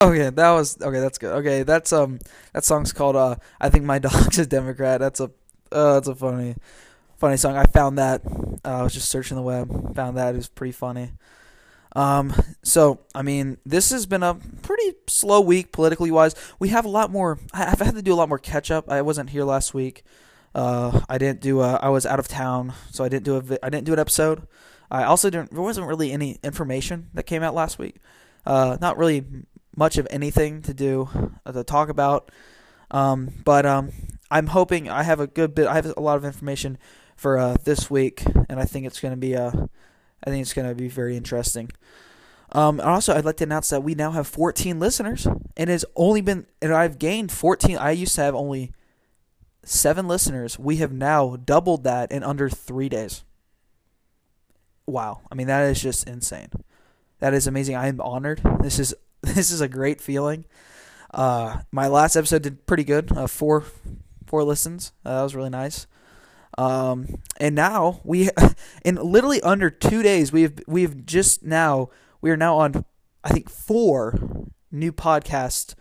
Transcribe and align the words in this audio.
Okay, 0.00 0.30
that 0.30 0.50
was 0.50 0.80
okay. 0.80 1.00
That's 1.00 1.18
good. 1.18 1.32
Okay, 1.38 1.64
that's 1.64 1.92
um, 1.92 2.20
that 2.52 2.64
song's 2.64 2.92
called 2.92 3.16
uh, 3.16 3.34
I 3.60 3.68
think 3.68 3.84
my 3.84 3.98
dog's 3.98 4.38
a 4.38 4.46
Democrat. 4.46 5.00
That's 5.00 5.18
a, 5.18 5.30
uh, 5.72 5.94
that's 5.94 6.06
a 6.06 6.14
funny, 6.14 6.54
funny 7.16 7.36
song. 7.36 7.56
I 7.56 7.64
found 7.64 7.98
that. 7.98 8.22
Uh, 8.64 8.78
I 8.78 8.82
was 8.82 8.94
just 8.94 9.08
searching 9.08 9.36
the 9.36 9.42
web, 9.42 9.96
found 9.96 10.16
that 10.16 10.34
it 10.34 10.36
was 10.36 10.48
pretty 10.48 10.70
funny. 10.70 11.10
Um, 11.96 12.32
so 12.62 13.00
I 13.12 13.22
mean, 13.22 13.58
this 13.66 13.90
has 13.90 14.06
been 14.06 14.22
a 14.22 14.36
pretty 14.62 14.92
slow 15.08 15.40
week 15.40 15.72
politically 15.72 16.12
wise. 16.12 16.36
We 16.60 16.68
have 16.68 16.84
a 16.84 16.88
lot 16.88 17.10
more. 17.10 17.40
I've 17.52 17.80
had 17.80 17.96
to 17.96 18.02
do 18.02 18.14
a 18.14 18.16
lot 18.16 18.28
more 18.28 18.38
catch 18.38 18.70
up. 18.70 18.88
I 18.88 19.02
wasn't 19.02 19.30
here 19.30 19.42
last 19.42 19.74
week. 19.74 20.04
Uh, 20.54 21.00
I 21.08 21.18
didn't 21.18 21.40
do. 21.40 21.60
A, 21.60 21.74
I 21.74 21.88
was 21.88 22.06
out 22.06 22.20
of 22.20 22.28
town, 22.28 22.72
so 22.92 23.02
I 23.02 23.08
didn't 23.08 23.24
do 23.24 23.36
a. 23.36 23.58
I 23.64 23.68
didn't 23.68 23.86
do 23.86 23.94
an 23.94 23.98
episode. 23.98 24.46
I 24.92 25.02
also 25.02 25.28
didn't. 25.28 25.50
There 25.50 25.60
wasn't 25.60 25.88
really 25.88 26.12
any 26.12 26.38
information 26.44 27.10
that 27.14 27.24
came 27.24 27.42
out 27.42 27.52
last 27.52 27.80
week. 27.80 27.96
Uh, 28.46 28.78
not 28.80 28.96
really 28.96 29.24
much 29.78 29.96
of 29.96 30.06
anything 30.10 30.60
to 30.62 30.74
do 30.74 31.08
uh, 31.46 31.52
to 31.52 31.62
talk 31.62 31.88
about. 31.88 32.30
Um, 32.90 33.30
but 33.44 33.64
um, 33.64 33.92
I'm 34.30 34.48
hoping 34.48 34.90
I 34.90 35.04
have 35.04 35.20
a 35.20 35.26
good 35.26 35.54
bit. 35.54 35.68
I 35.68 35.76
have 35.76 35.86
a 35.96 36.00
lot 36.00 36.16
of 36.16 36.24
information 36.24 36.76
for 37.16 37.38
uh, 37.38 37.56
this 37.64 37.88
week, 37.88 38.24
and 38.48 38.58
I 38.60 38.64
think 38.64 38.86
it's 38.86 39.00
going 39.00 39.12
to 39.12 39.20
be 39.20 39.36
uh, 39.36 39.52
I 40.24 40.30
think 40.30 40.42
it's 40.42 40.52
going 40.52 40.68
to 40.68 40.74
be 40.74 40.88
very 40.88 41.16
interesting. 41.16 41.70
Um, 42.50 42.80
and 42.80 42.88
also, 42.88 43.14
I'd 43.14 43.24
like 43.24 43.36
to 43.36 43.44
announce 43.44 43.68
that 43.70 43.82
we 43.82 43.94
now 43.94 44.10
have 44.12 44.26
14 44.26 44.80
listeners, 44.80 45.26
and 45.56 45.70
it's 45.70 45.84
only 45.94 46.22
been 46.22 46.46
and 46.60 46.74
I've 46.74 46.98
gained 46.98 47.30
14. 47.30 47.76
I 47.76 47.92
used 47.92 48.14
to 48.16 48.22
have 48.22 48.34
only 48.34 48.72
seven 49.64 50.08
listeners. 50.08 50.58
We 50.58 50.76
have 50.76 50.92
now 50.92 51.36
doubled 51.36 51.84
that 51.84 52.10
in 52.10 52.24
under 52.24 52.48
three 52.48 52.88
days. 52.88 53.22
Wow! 54.86 55.20
I 55.30 55.34
mean, 55.34 55.46
that 55.46 55.70
is 55.70 55.80
just 55.80 56.08
insane. 56.08 56.50
That 57.20 57.34
is 57.34 57.46
amazing. 57.46 57.76
I 57.76 57.88
am 57.88 58.00
honored. 58.00 58.40
This 58.62 58.78
is 58.78 58.94
this 59.22 59.50
is 59.50 59.60
a 59.60 59.68
great 59.68 60.00
feeling. 60.00 60.44
Uh, 61.12 61.60
my 61.72 61.86
last 61.88 62.16
episode 62.16 62.42
did 62.42 62.66
pretty 62.66 62.84
good. 62.84 63.16
Uh, 63.16 63.26
four 63.26 63.64
four 64.26 64.44
listens. 64.44 64.92
Uh, 65.04 65.16
that 65.16 65.22
was 65.22 65.34
really 65.34 65.50
nice. 65.50 65.86
Um, 66.56 67.22
and 67.38 67.54
now 67.54 68.00
we, 68.04 68.30
in 68.84 68.96
literally 68.96 69.40
under 69.42 69.70
two 69.70 70.02
days, 70.02 70.32
we've 70.32 70.58
we've 70.66 71.06
just 71.06 71.42
now 71.42 71.90
we 72.20 72.30
are 72.30 72.36
now 72.36 72.58
on, 72.58 72.84
I 73.22 73.30
think 73.30 73.48
four 73.48 74.48
new 74.70 74.92
podcast 74.92 75.74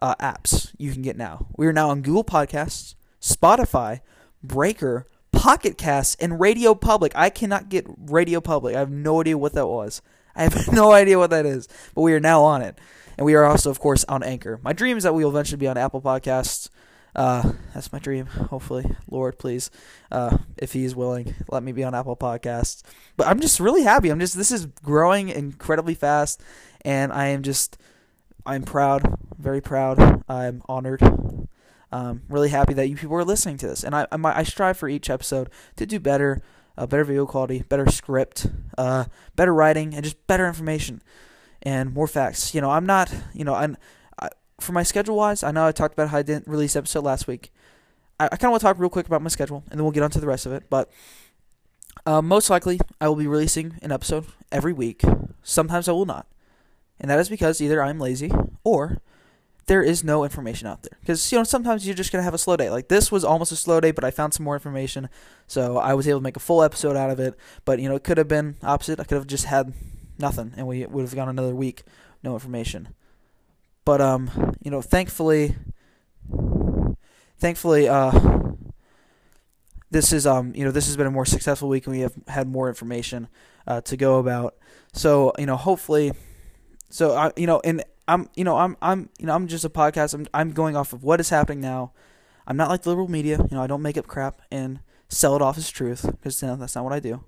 uh, 0.00 0.14
apps 0.16 0.72
you 0.78 0.92
can 0.92 1.02
get 1.02 1.16
now. 1.16 1.46
We 1.56 1.66
are 1.66 1.72
now 1.72 1.90
on 1.90 2.02
Google 2.02 2.24
Podcasts, 2.24 2.94
Spotify, 3.20 4.00
Breaker, 4.42 5.06
Pocket 5.32 5.76
Casts, 5.76 6.16
and 6.20 6.40
Radio 6.40 6.74
Public. 6.74 7.12
I 7.14 7.28
cannot 7.30 7.68
get 7.68 7.86
Radio 7.88 8.40
Public. 8.40 8.76
I 8.76 8.78
have 8.78 8.90
no 8.90 9.20
idea 9.20 9.36
what 9.36 9.54
that 9.54 9.66
was. 9.66 10.00
I 10.40 10.44
have 10.44 10.72
no 10.72 10.92
idea 10.92 11.18
what 11.18 11.30
that 11.30 11.44
is, 11.44 11.68
but 11.94 12.00
we 12.00 12.14
are 12.14 12.20
now 12.20 12.42
on 12.42 12.62
it. 12.62 12.78
And 13.18 13.26
we 13.26 13.34
are 13.34 13.44
also, 13.44 13.70
of 13.70 13.78
course, 13.78 14.04
on 14.04 14.22
Anchor. 14.22 14.58
My 14.62 14.72
dream 14.72 14.96
is 14.96 15.02
that 15.02 15.14
we 15.14 15.22
will 15.22 15.30
eventually 15.30 15.58
be 15.58 15.68
on 15.68 15.76
Apple 15.76 16.00
Podcasts. 16.00 16.70
Uh, 17.14 17.52
that's 17.74 17.92
my 17.92 17.98
dream. 17.98 18.24
Hopefully, 18.26 18.86
Lord, 19.10 19.38
please, 19.38 19.70
uh, 20.10 20.38
if 20.56 20.72
He 20.72 20.84
is 20.84 20.96
willing, 20.96 21.34
let 21.50 21.62
me 21.62 21.72
be 21.72 21.84
on 21.84 21.94
Apple 21.94 22.16
Podcasts. 22.16 22.82
But 23.18 23.26
I'm 23.26 23.40
just 23.40 23.60
really 23.60 23.82
happy. 23.82 24.08
I'm 24.08 24.20
just 24.20 24.36
this 24.36 24.50
is 24.50 24.64
growing 24.66 25.28
incredibly 25.28 25.94
fast, 25.94 26.40
and 26.82 27.12
I 27.12 27.26
am 27.26 27.42
just 27.42 27.76
I'm 28.46 28.62
proud, 28.62 29.18
very 29.36 29.60
proud. 29.60 30.22
I'm 30.28 30.62
honored. 30.68 31.02
Um, 31.92 32.22
really 32.28 32.50
happy 32.50 32.72
that 32.74 32.88
you 32.88 32.96
people 32.96 33.16
are 33.16 33.24
listening 33.24 33.58
to 33.58 33.66
this, 33.66 33.82
and 33.84 33.94
I 33.94 34.06
I, 34.12 34.18
I 34.22 34.42
strive 34.44 34.78
for 34.78 34.88
each 34.88 35.10
episode 35.10 35.50
to 35.76 35.84
do 35.84 36.00
better 36.00 36.40
uh, 36.80 36.86
better 36.86 37.04
video 37.04 37.26
quality, 37.26 37.62
better 37.68 37.86
script, 37.90 38.46
uh, 38.78 39.04
better 39.36 39.52
writing, 39.52 39.94
and 39.94 40.02
just 40.02 40.26
better 40.26 40.46
information 40.46 41.02
and 41.60 41.92
more 41.92 42.06
facts. 42.06 42.54
You 42.54 42.62
know, 42.62 42.70
I'm 42.70 42.86
not, 42.86 43.14
you 43.34 43.44
know, 43.44 43.54
I'm 43.54 43.76
I, 44.18 44.30
for 44.60 44.72
my 44.72 44.82
schedule 44.82 45.16
wise. 45.16 45.42
I 45.42 45.50
know 45.50 45.66
I 45.66 45.72
talked 45.72 45.92
about 45.92 46.08
how 46.08 46.16
I 46.16 46.22
didn't 46.22 46.48
release 46.48 46.74
episode 46.74 47.04
last 47.04 47.26
week. 47.26 47.52
I, 48.18 48.24
I 48.24 48.28
kind 48.30 48.44
of 48.44 48.52
want 48.52 48.60
to 48.62 48.66
talk 48.66 48.78
real 48.78 48.88
quick 48.88 49.06
about 49.06 49.20
my 49.20 49.28
schedule, 49.28 49.62
and 49.70 49.78
then 49.78 49.84
we'll 49.84 49.92
get 49.92 50.02
on 50.02 50.10
to 50.12 50.20
the 50.20 50.26
rest 50.26 50.46
of 50.46 50.52
it. 50.52 50.64
But 50.70 50.90
uh, 52.06 52.22
most 52.22 52.48
likely, 52.48 52.80
I 52.98 53.08
will 53.08 53.16
be 53.16 53.26
releasing 53.26 53.78
an 53.82 53.92
episode 53.92 54.24
every 54.50 54.72
week. 54.72 55.02
Sometimes 55.42 55.86
I 55.86 55.92
will 55.92 56.06
not, 56.06 56.26
and 56.98 57.10
that 57.10 57.18
is 57.18 57.28
because 57.28 57.60
either 57.60 57.82
I'm 57.82 57.98
lazy 57.98 58.32
or 58.64 59.02
there 59.70 59.84
is 59.84 60.02
no 60.02 60.24
information 60.24 60.66
out 60.66 60.82
there. 60.82 60.98
Because, 60.98 61.30
you 61.30 61.38
know, 61.38 61.44
sometimes 61.44 61.86
you're 61.86 61.94
just 61.94 62.10
to 62.10 62.20
have 62.20 62.34
a 62.34 62.38
slow 62.38 62.56
day. 62.56 62.68
Like, 62.70 62.88
this 62.88 63.12
was 63.12 63.24
almost 63.24 63.52
a 63.52 63.56
slow 63.56 63.78
day, 63.78 63.92
but 63.92 64.02
I 64.02 64.10
found 64.10 64.34
some 64.34 64.42
more 64.42 64.54
information. 64.54 65.08
So 65.46 65.78
I 65.78 65.94
was 65.94 66.08
able 66.08 66.18
to 66.18 66.24
make 66.24 66.36
a 66.36 66.40
full 66.40 66.64
episode 66.64 66.96
out 66.96 67.08
of 67.08 67.20
it. 67.20 67.36
But, 67.64 67.78
you 67.78 67.88
know, 67.88 67.94
it 67.94 68.02
could 68.02 68.18
have 68.18 68.26
been 68.26 68.56
opposite. 68.64 68.98
I 68.98 69.04
could 69.04 69.14
have 69.14 69.28
just 69.28 69.44
had 69.44 69.72
nothing, 70.18 70.54
and 70.56 70.66
we 70.66 70.84
would 70.86 71.02
have 71.02 71.14
gone 71.14 71.28
another 71.28 71.54
week, 71.54 71.84
no 72.24 72.34
information. 72.34 72.88
But, 73.84 74.00
um, 74.00 74.56
you 74.60 74.72
know, 74.72 74.82
thankfully, 74.82 75.54
thankfully, 77.38 77.88
uh, 77.88 78.10
this 79.88 80.12
is, 80.12 80.26
um, 80.26 80.52
you 80.52 80.64
know, 80.64 80.72
this 80.72 80.86
has 80.86 80.96
been 80.96 81.06
a 81.06 81.12
more 81.12 81.24
successful 81.24 81.68
week, 81.68 81.86
and 81.86 81.94
we 81.94 82.02
have 82.02 82.14
had 82.26 82.48
more 82.48 82.68
information, 82.68 83.28
uh, 83.68 83.80
to 83.82 83.96
go 83.96 84.18
about. 84.18 84.56
So, 84.92 85.32
you 85.38 85.46
know, 85.46 85.56
hopefully, 85.56 86.10
so, 86.88 87.12
I, 87.14 87.30
you 87.36 87.46
know, 87.46 87.60
and 87.62 87.84
I'm 88.08 88.28
you 88.34 88.44
know 88.44 88.56
I'm 88.56 88.76
I'm 88.82 89.08
you 89.18 89.26
know 89.26 89.34
I'm 89.34 89.48
just 89.48 89.64
a 89.64 89.70
podcast. 89.70 90.14
I'm 90.14 90.26
I'm 90.34 90.52
going 90.52 90.76
off 90.76 90.92
of 90.92 91.02
what 91.02 91.20
is 91.20 91.30
happening 91.30 91.60
now. 91.60 91.92
I'm 92.46 92.56
not 92.56 92.68
like 92.68 92.82
the 92.82 92.90
liberal 92.90 93.08
media. 93.08 93.38
You 93.38 93.56
know 93.56 93.62
I 93.62 93.66
don't 93.66 93.82
make 93.82 93.96
up 93.96 94.06
crap 94.06 94.42
and 94.50 94.80
sell 95.08 95.36
it 95.36 95.42
off 95.42 95.58
as 95.58 95.70
truth 95.70 96.06
because 96.10 96.40
you 96.42 96.48
know, 96.48 96.56
that's 96.56 96.74
not 96.74 96.84
what 96.84 96.92
I 96.92 97.00
do. 97.00 97.24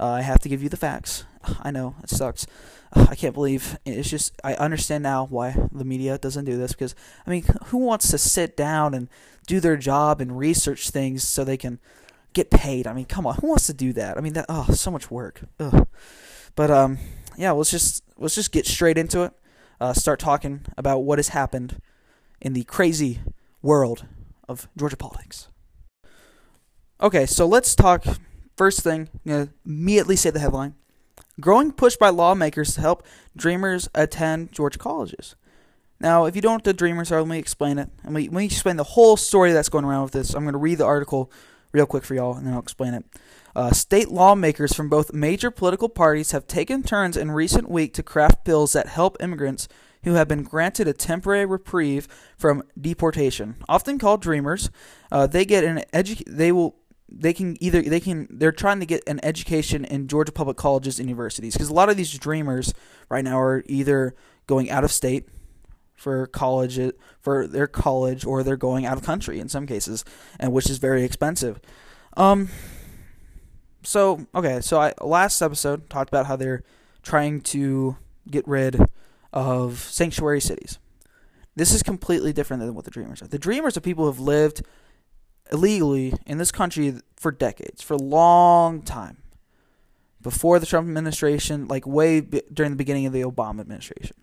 Uh, 0.00 0.12
I 0.12 0.20
have 0.22 0.38
to 0.40 0.48
give 0.48 0.62
you 0.62 0.68
the 0.68 0.76
facts. 0.76 1.24
I 1.60 1.70
know 1.70 1.96
it 2.02 2.10
sucks. 2.10 2.46
I 2.92 3.14
can't 3.14 3.34
believe 3.34 3.78
it's 3.84 4.10
just. 4.10 4.38
I 4.42 4.54
understand 4.54 5.02
now 5.02 5.26
why 5.26 5.56
the 5.72 5.84
media 5.84 6.18
doesn't 6.18 6.44
do 6.44 6.56
this 6.56 6.72
because 6.72 6.94
I 7.26 7.30
mean, 7.30 7.44
who 7.66 7.78
wants 7.78 8.10
to 8.10 8.18
sit 8.18 8.56
down 8.56 8.94
and 8.94 9.08
do 9.46 9.60
their 9.60 9.76
job 9.76 10.20
and 10.20 10.38
research 10.38 10.90
things 10.90 11.26
so 11.26 11.44
they 11.44 11.56
can 11.56 11.78
get 12.32 12.50
paid? 12.50 12.86
I 12.86 12.92
mean, 12.92 13.06
come 13.06 13.26
on, 13.26 13.36
who 13.36 13.48
wants 13.48 13.66
to 13.66 13.74
do 13.74 13.92
that? 13.94 14.16
I 14.16 14.20
mean, 14.20 14.34
that 14.34 14.46
oh, 14.48 14.66
so 14.72 14.90
much 14.90 15.10
work. 15.10 15.42
Ugh. 15.58 15.86
But 16.54 16.70
um, 16.70 16.98
yeah, 17.36 17.52
let's 17.52 17.70
just 17.70 18.04
let's 18.16 18.34
just 18.34 18.52
get 18.52 18.66
straight 18.66 18.98
into 18.98 19.22
it 19.22 19.32
uh, 19.80 19.92
start 19.92 20.18
talking 20.18 20.62
about 20.76 21.00
what 21.00 21.18
has 21.18 21.28
happened 21.28 21.80
in 22.40 22.52
the 22.52 22.64
crazy 22.64 23.20
world 23.62 24.06
of 24.48 24.68
Georgia 24.76 24.96
politics. 24.96 25.48
Okay, 27.00 27.26
so 27.26 27.46
let's 27.46 27.74
talk. 27.74 28.04
First 28.56 28.80
thing, 28.80 29.08
I'm 29.14 29.30
going 29.30 29.46
to 29.46 29.52
immediately 29.64 30.16
say 30.16 30.30
the 30.30 30.40
headline 30.40 30.74
Growing 31.40 31.70
push 31.70 31.96
by 31.96 32.08
lawmakers 32.08 32.74
to 32.74 32.80
help 32.80 33.06
dreamers 33.36 33.88
attend 33.94 34.50
Georgia 34.50 34.78
colleges. 34.78 35.36
Now, 36.00 36.24
if 36.24 36.34
you 36.34 36.42
don't 36.42 36.50
know 36.50 36.56
what 36.56 36.64
the 36.64 36.72
dreamers 36.72 37.12
are, 37.12 37.20
let 37.20 37.28
me 37.28 37.38
explain 37.38 37.78
it. 37.78 37.90
And 38.02 38.14
let 38.14 38.32
me 38.32 38.44
explain 38.44 38.76
the 38.76 38.84
whole 38.84 39.16
story 39.16 39.52
that's 39.52 39.68
going 39.68 39.84
around 39.84 40.04
with 40.04 40.12
this. 40.12 40.34
I'm 40.34 40.42
going 40.42 40.52
to 40.52 40.58
read 40.58 40.78
the 40.78 40.84
article 40.84 41.30
real 41.72 41.86
quick 41.86 42.04
for 42.04 42.14
y'all, 42.14 42.34
and 42.34 42.46
then 42.46 42.54
I'll 42.54 42.60
explain 42.60 42.94
it. 42.94 43.04
Uh, 43.58 43.72
state 43.72 44.08
lawmakers 44.08 44.72
from 44.72 44.88
both 44.88 45.12
major 45.12 45.50
political 45.50 45.88
parties 45.88 46.30
have 46.30 46.46
taken 46.46 46.80
turns 46.80 47.16
in 47.16 47.28
recent 47.28 47.68
week 47.68 47.92
to 47.92 48.04
craft 48.04 48.44
bills 48.44 48.72
that 48.72 48.86
help 48.86 49.16
immigrants 49.18 49.66
who 50.04 50.14
have 50.14 50.28
been 50.28 50.44
granted 50.44 50.86
a 50.86 50.92
temporary 50.92 51.44
reprieve 51.44 52.06
from 52.36 52.62
deportation, 52.80 53.56
often 53.68 53.98
called 53.98 54.22
dreamers. 54.22 54.70
Uh, 55.10 55.26
they 55.26 55.44
get 55.44 55.64
an 55.64 55.82
edu- 55.92 56.22
They 56.28 56.52
will. 56.52 56.76
They 57.08 57.32
can 57.32 57.60
either 57.60 57.82
they 57.82 57.98
can 57.98 58.28
they're 58.30 58.52
trying 58.52 58.78
to 58.78 58.86
get 58.86 59.02
an 59.08 59.18
education 59.24 59.84
in 59.84 60.06
Georgia 60.06 60.30
public 60.30 60.56
colleges 60.56 61.00
and 61.00 61.08
universities 61.08 61.54
because 61.54 61.68
a 61.68 61.74
lot 61.74 61.88
of 61.88 61.96
these 61.96 62.16
dreamers 62.16 62.72
right 63.08 63.24
now 63.24 63.40
are 63.40 63.64
either 63.66 64.14
going 64.46 64.70
out 64.70 64.84
of 64.84 64.92
state 64.92 65.26
for 65.96 66.28
college 66.28 66.78
for 67.20 67.48
their 67.48 67.66
college 67.66 68.24
or 68.24 68.44
they're 68.44 68.56
going 68.56 68.86
out 68.86 68.96
of 68.98 69.02
country 69.02 69.40
in 69.40 69.48
some 69.48 69.66
cases 69.66 70.04
and 70.38 70.52
which 70.52 70.70
is 70.70 70.78
very 70.78 71.02
expensive. 71.02 71.58
Um, 72.16 72.50
so 73.82 74.26
okay, 74.34 74.60
so 74.60 74.80
I 74.80 74.94
last 75.00 75.40
episode 75.40 75.88
talked 75.90 76.10
about 76.10 76.26
how 76.26 76.36
they're 76.36 76.62
trying 77.02 77.40
to 77.40 77.96
get 78.30 78.46
rid 78.46 78.78
of 79.32 79.78
sanctuary 79.78 80.40
cities. 80.40 80.78
This 81.56 81.72
is 81.72 81.82
completely 81.82 82.32
different 82.32 82.62
than 82.62 82.74
what 82.74 82.84
the 82.84 82.90
Dreamers 82.90 83.22
are. 83.22 83.26
The 83.26 83.38
Dreamers 83.38 83.76
are 83.76 83.80
people 83.80 84.04
who 84.04 84.10
have 84.10 84.20
lived 84.20 84.62
illegally 85.50 86.14
in 86.26 86.38
this 86.38 86.52
country 86.52 87.00
for 87.16 87.32
decades, 87.32 87.82
for 87.82 87.94
a 87.94 87.98
long 87.98 88.82
time, 88.82 89.18
before 90.20 90.58
the 90.58 90.66
Trump 90.66 90.86
administration, 90.86 91.66
like 91.66 91.86
way 91.86 92.20
b- 92.20 92.42
during 92.52 92.70
the 92.72 92.76
beginning 92.76 93.06
of 93.06 93.12
the 93.12 93.22
Obama 93.22 93.60
administration. 93.60 94.16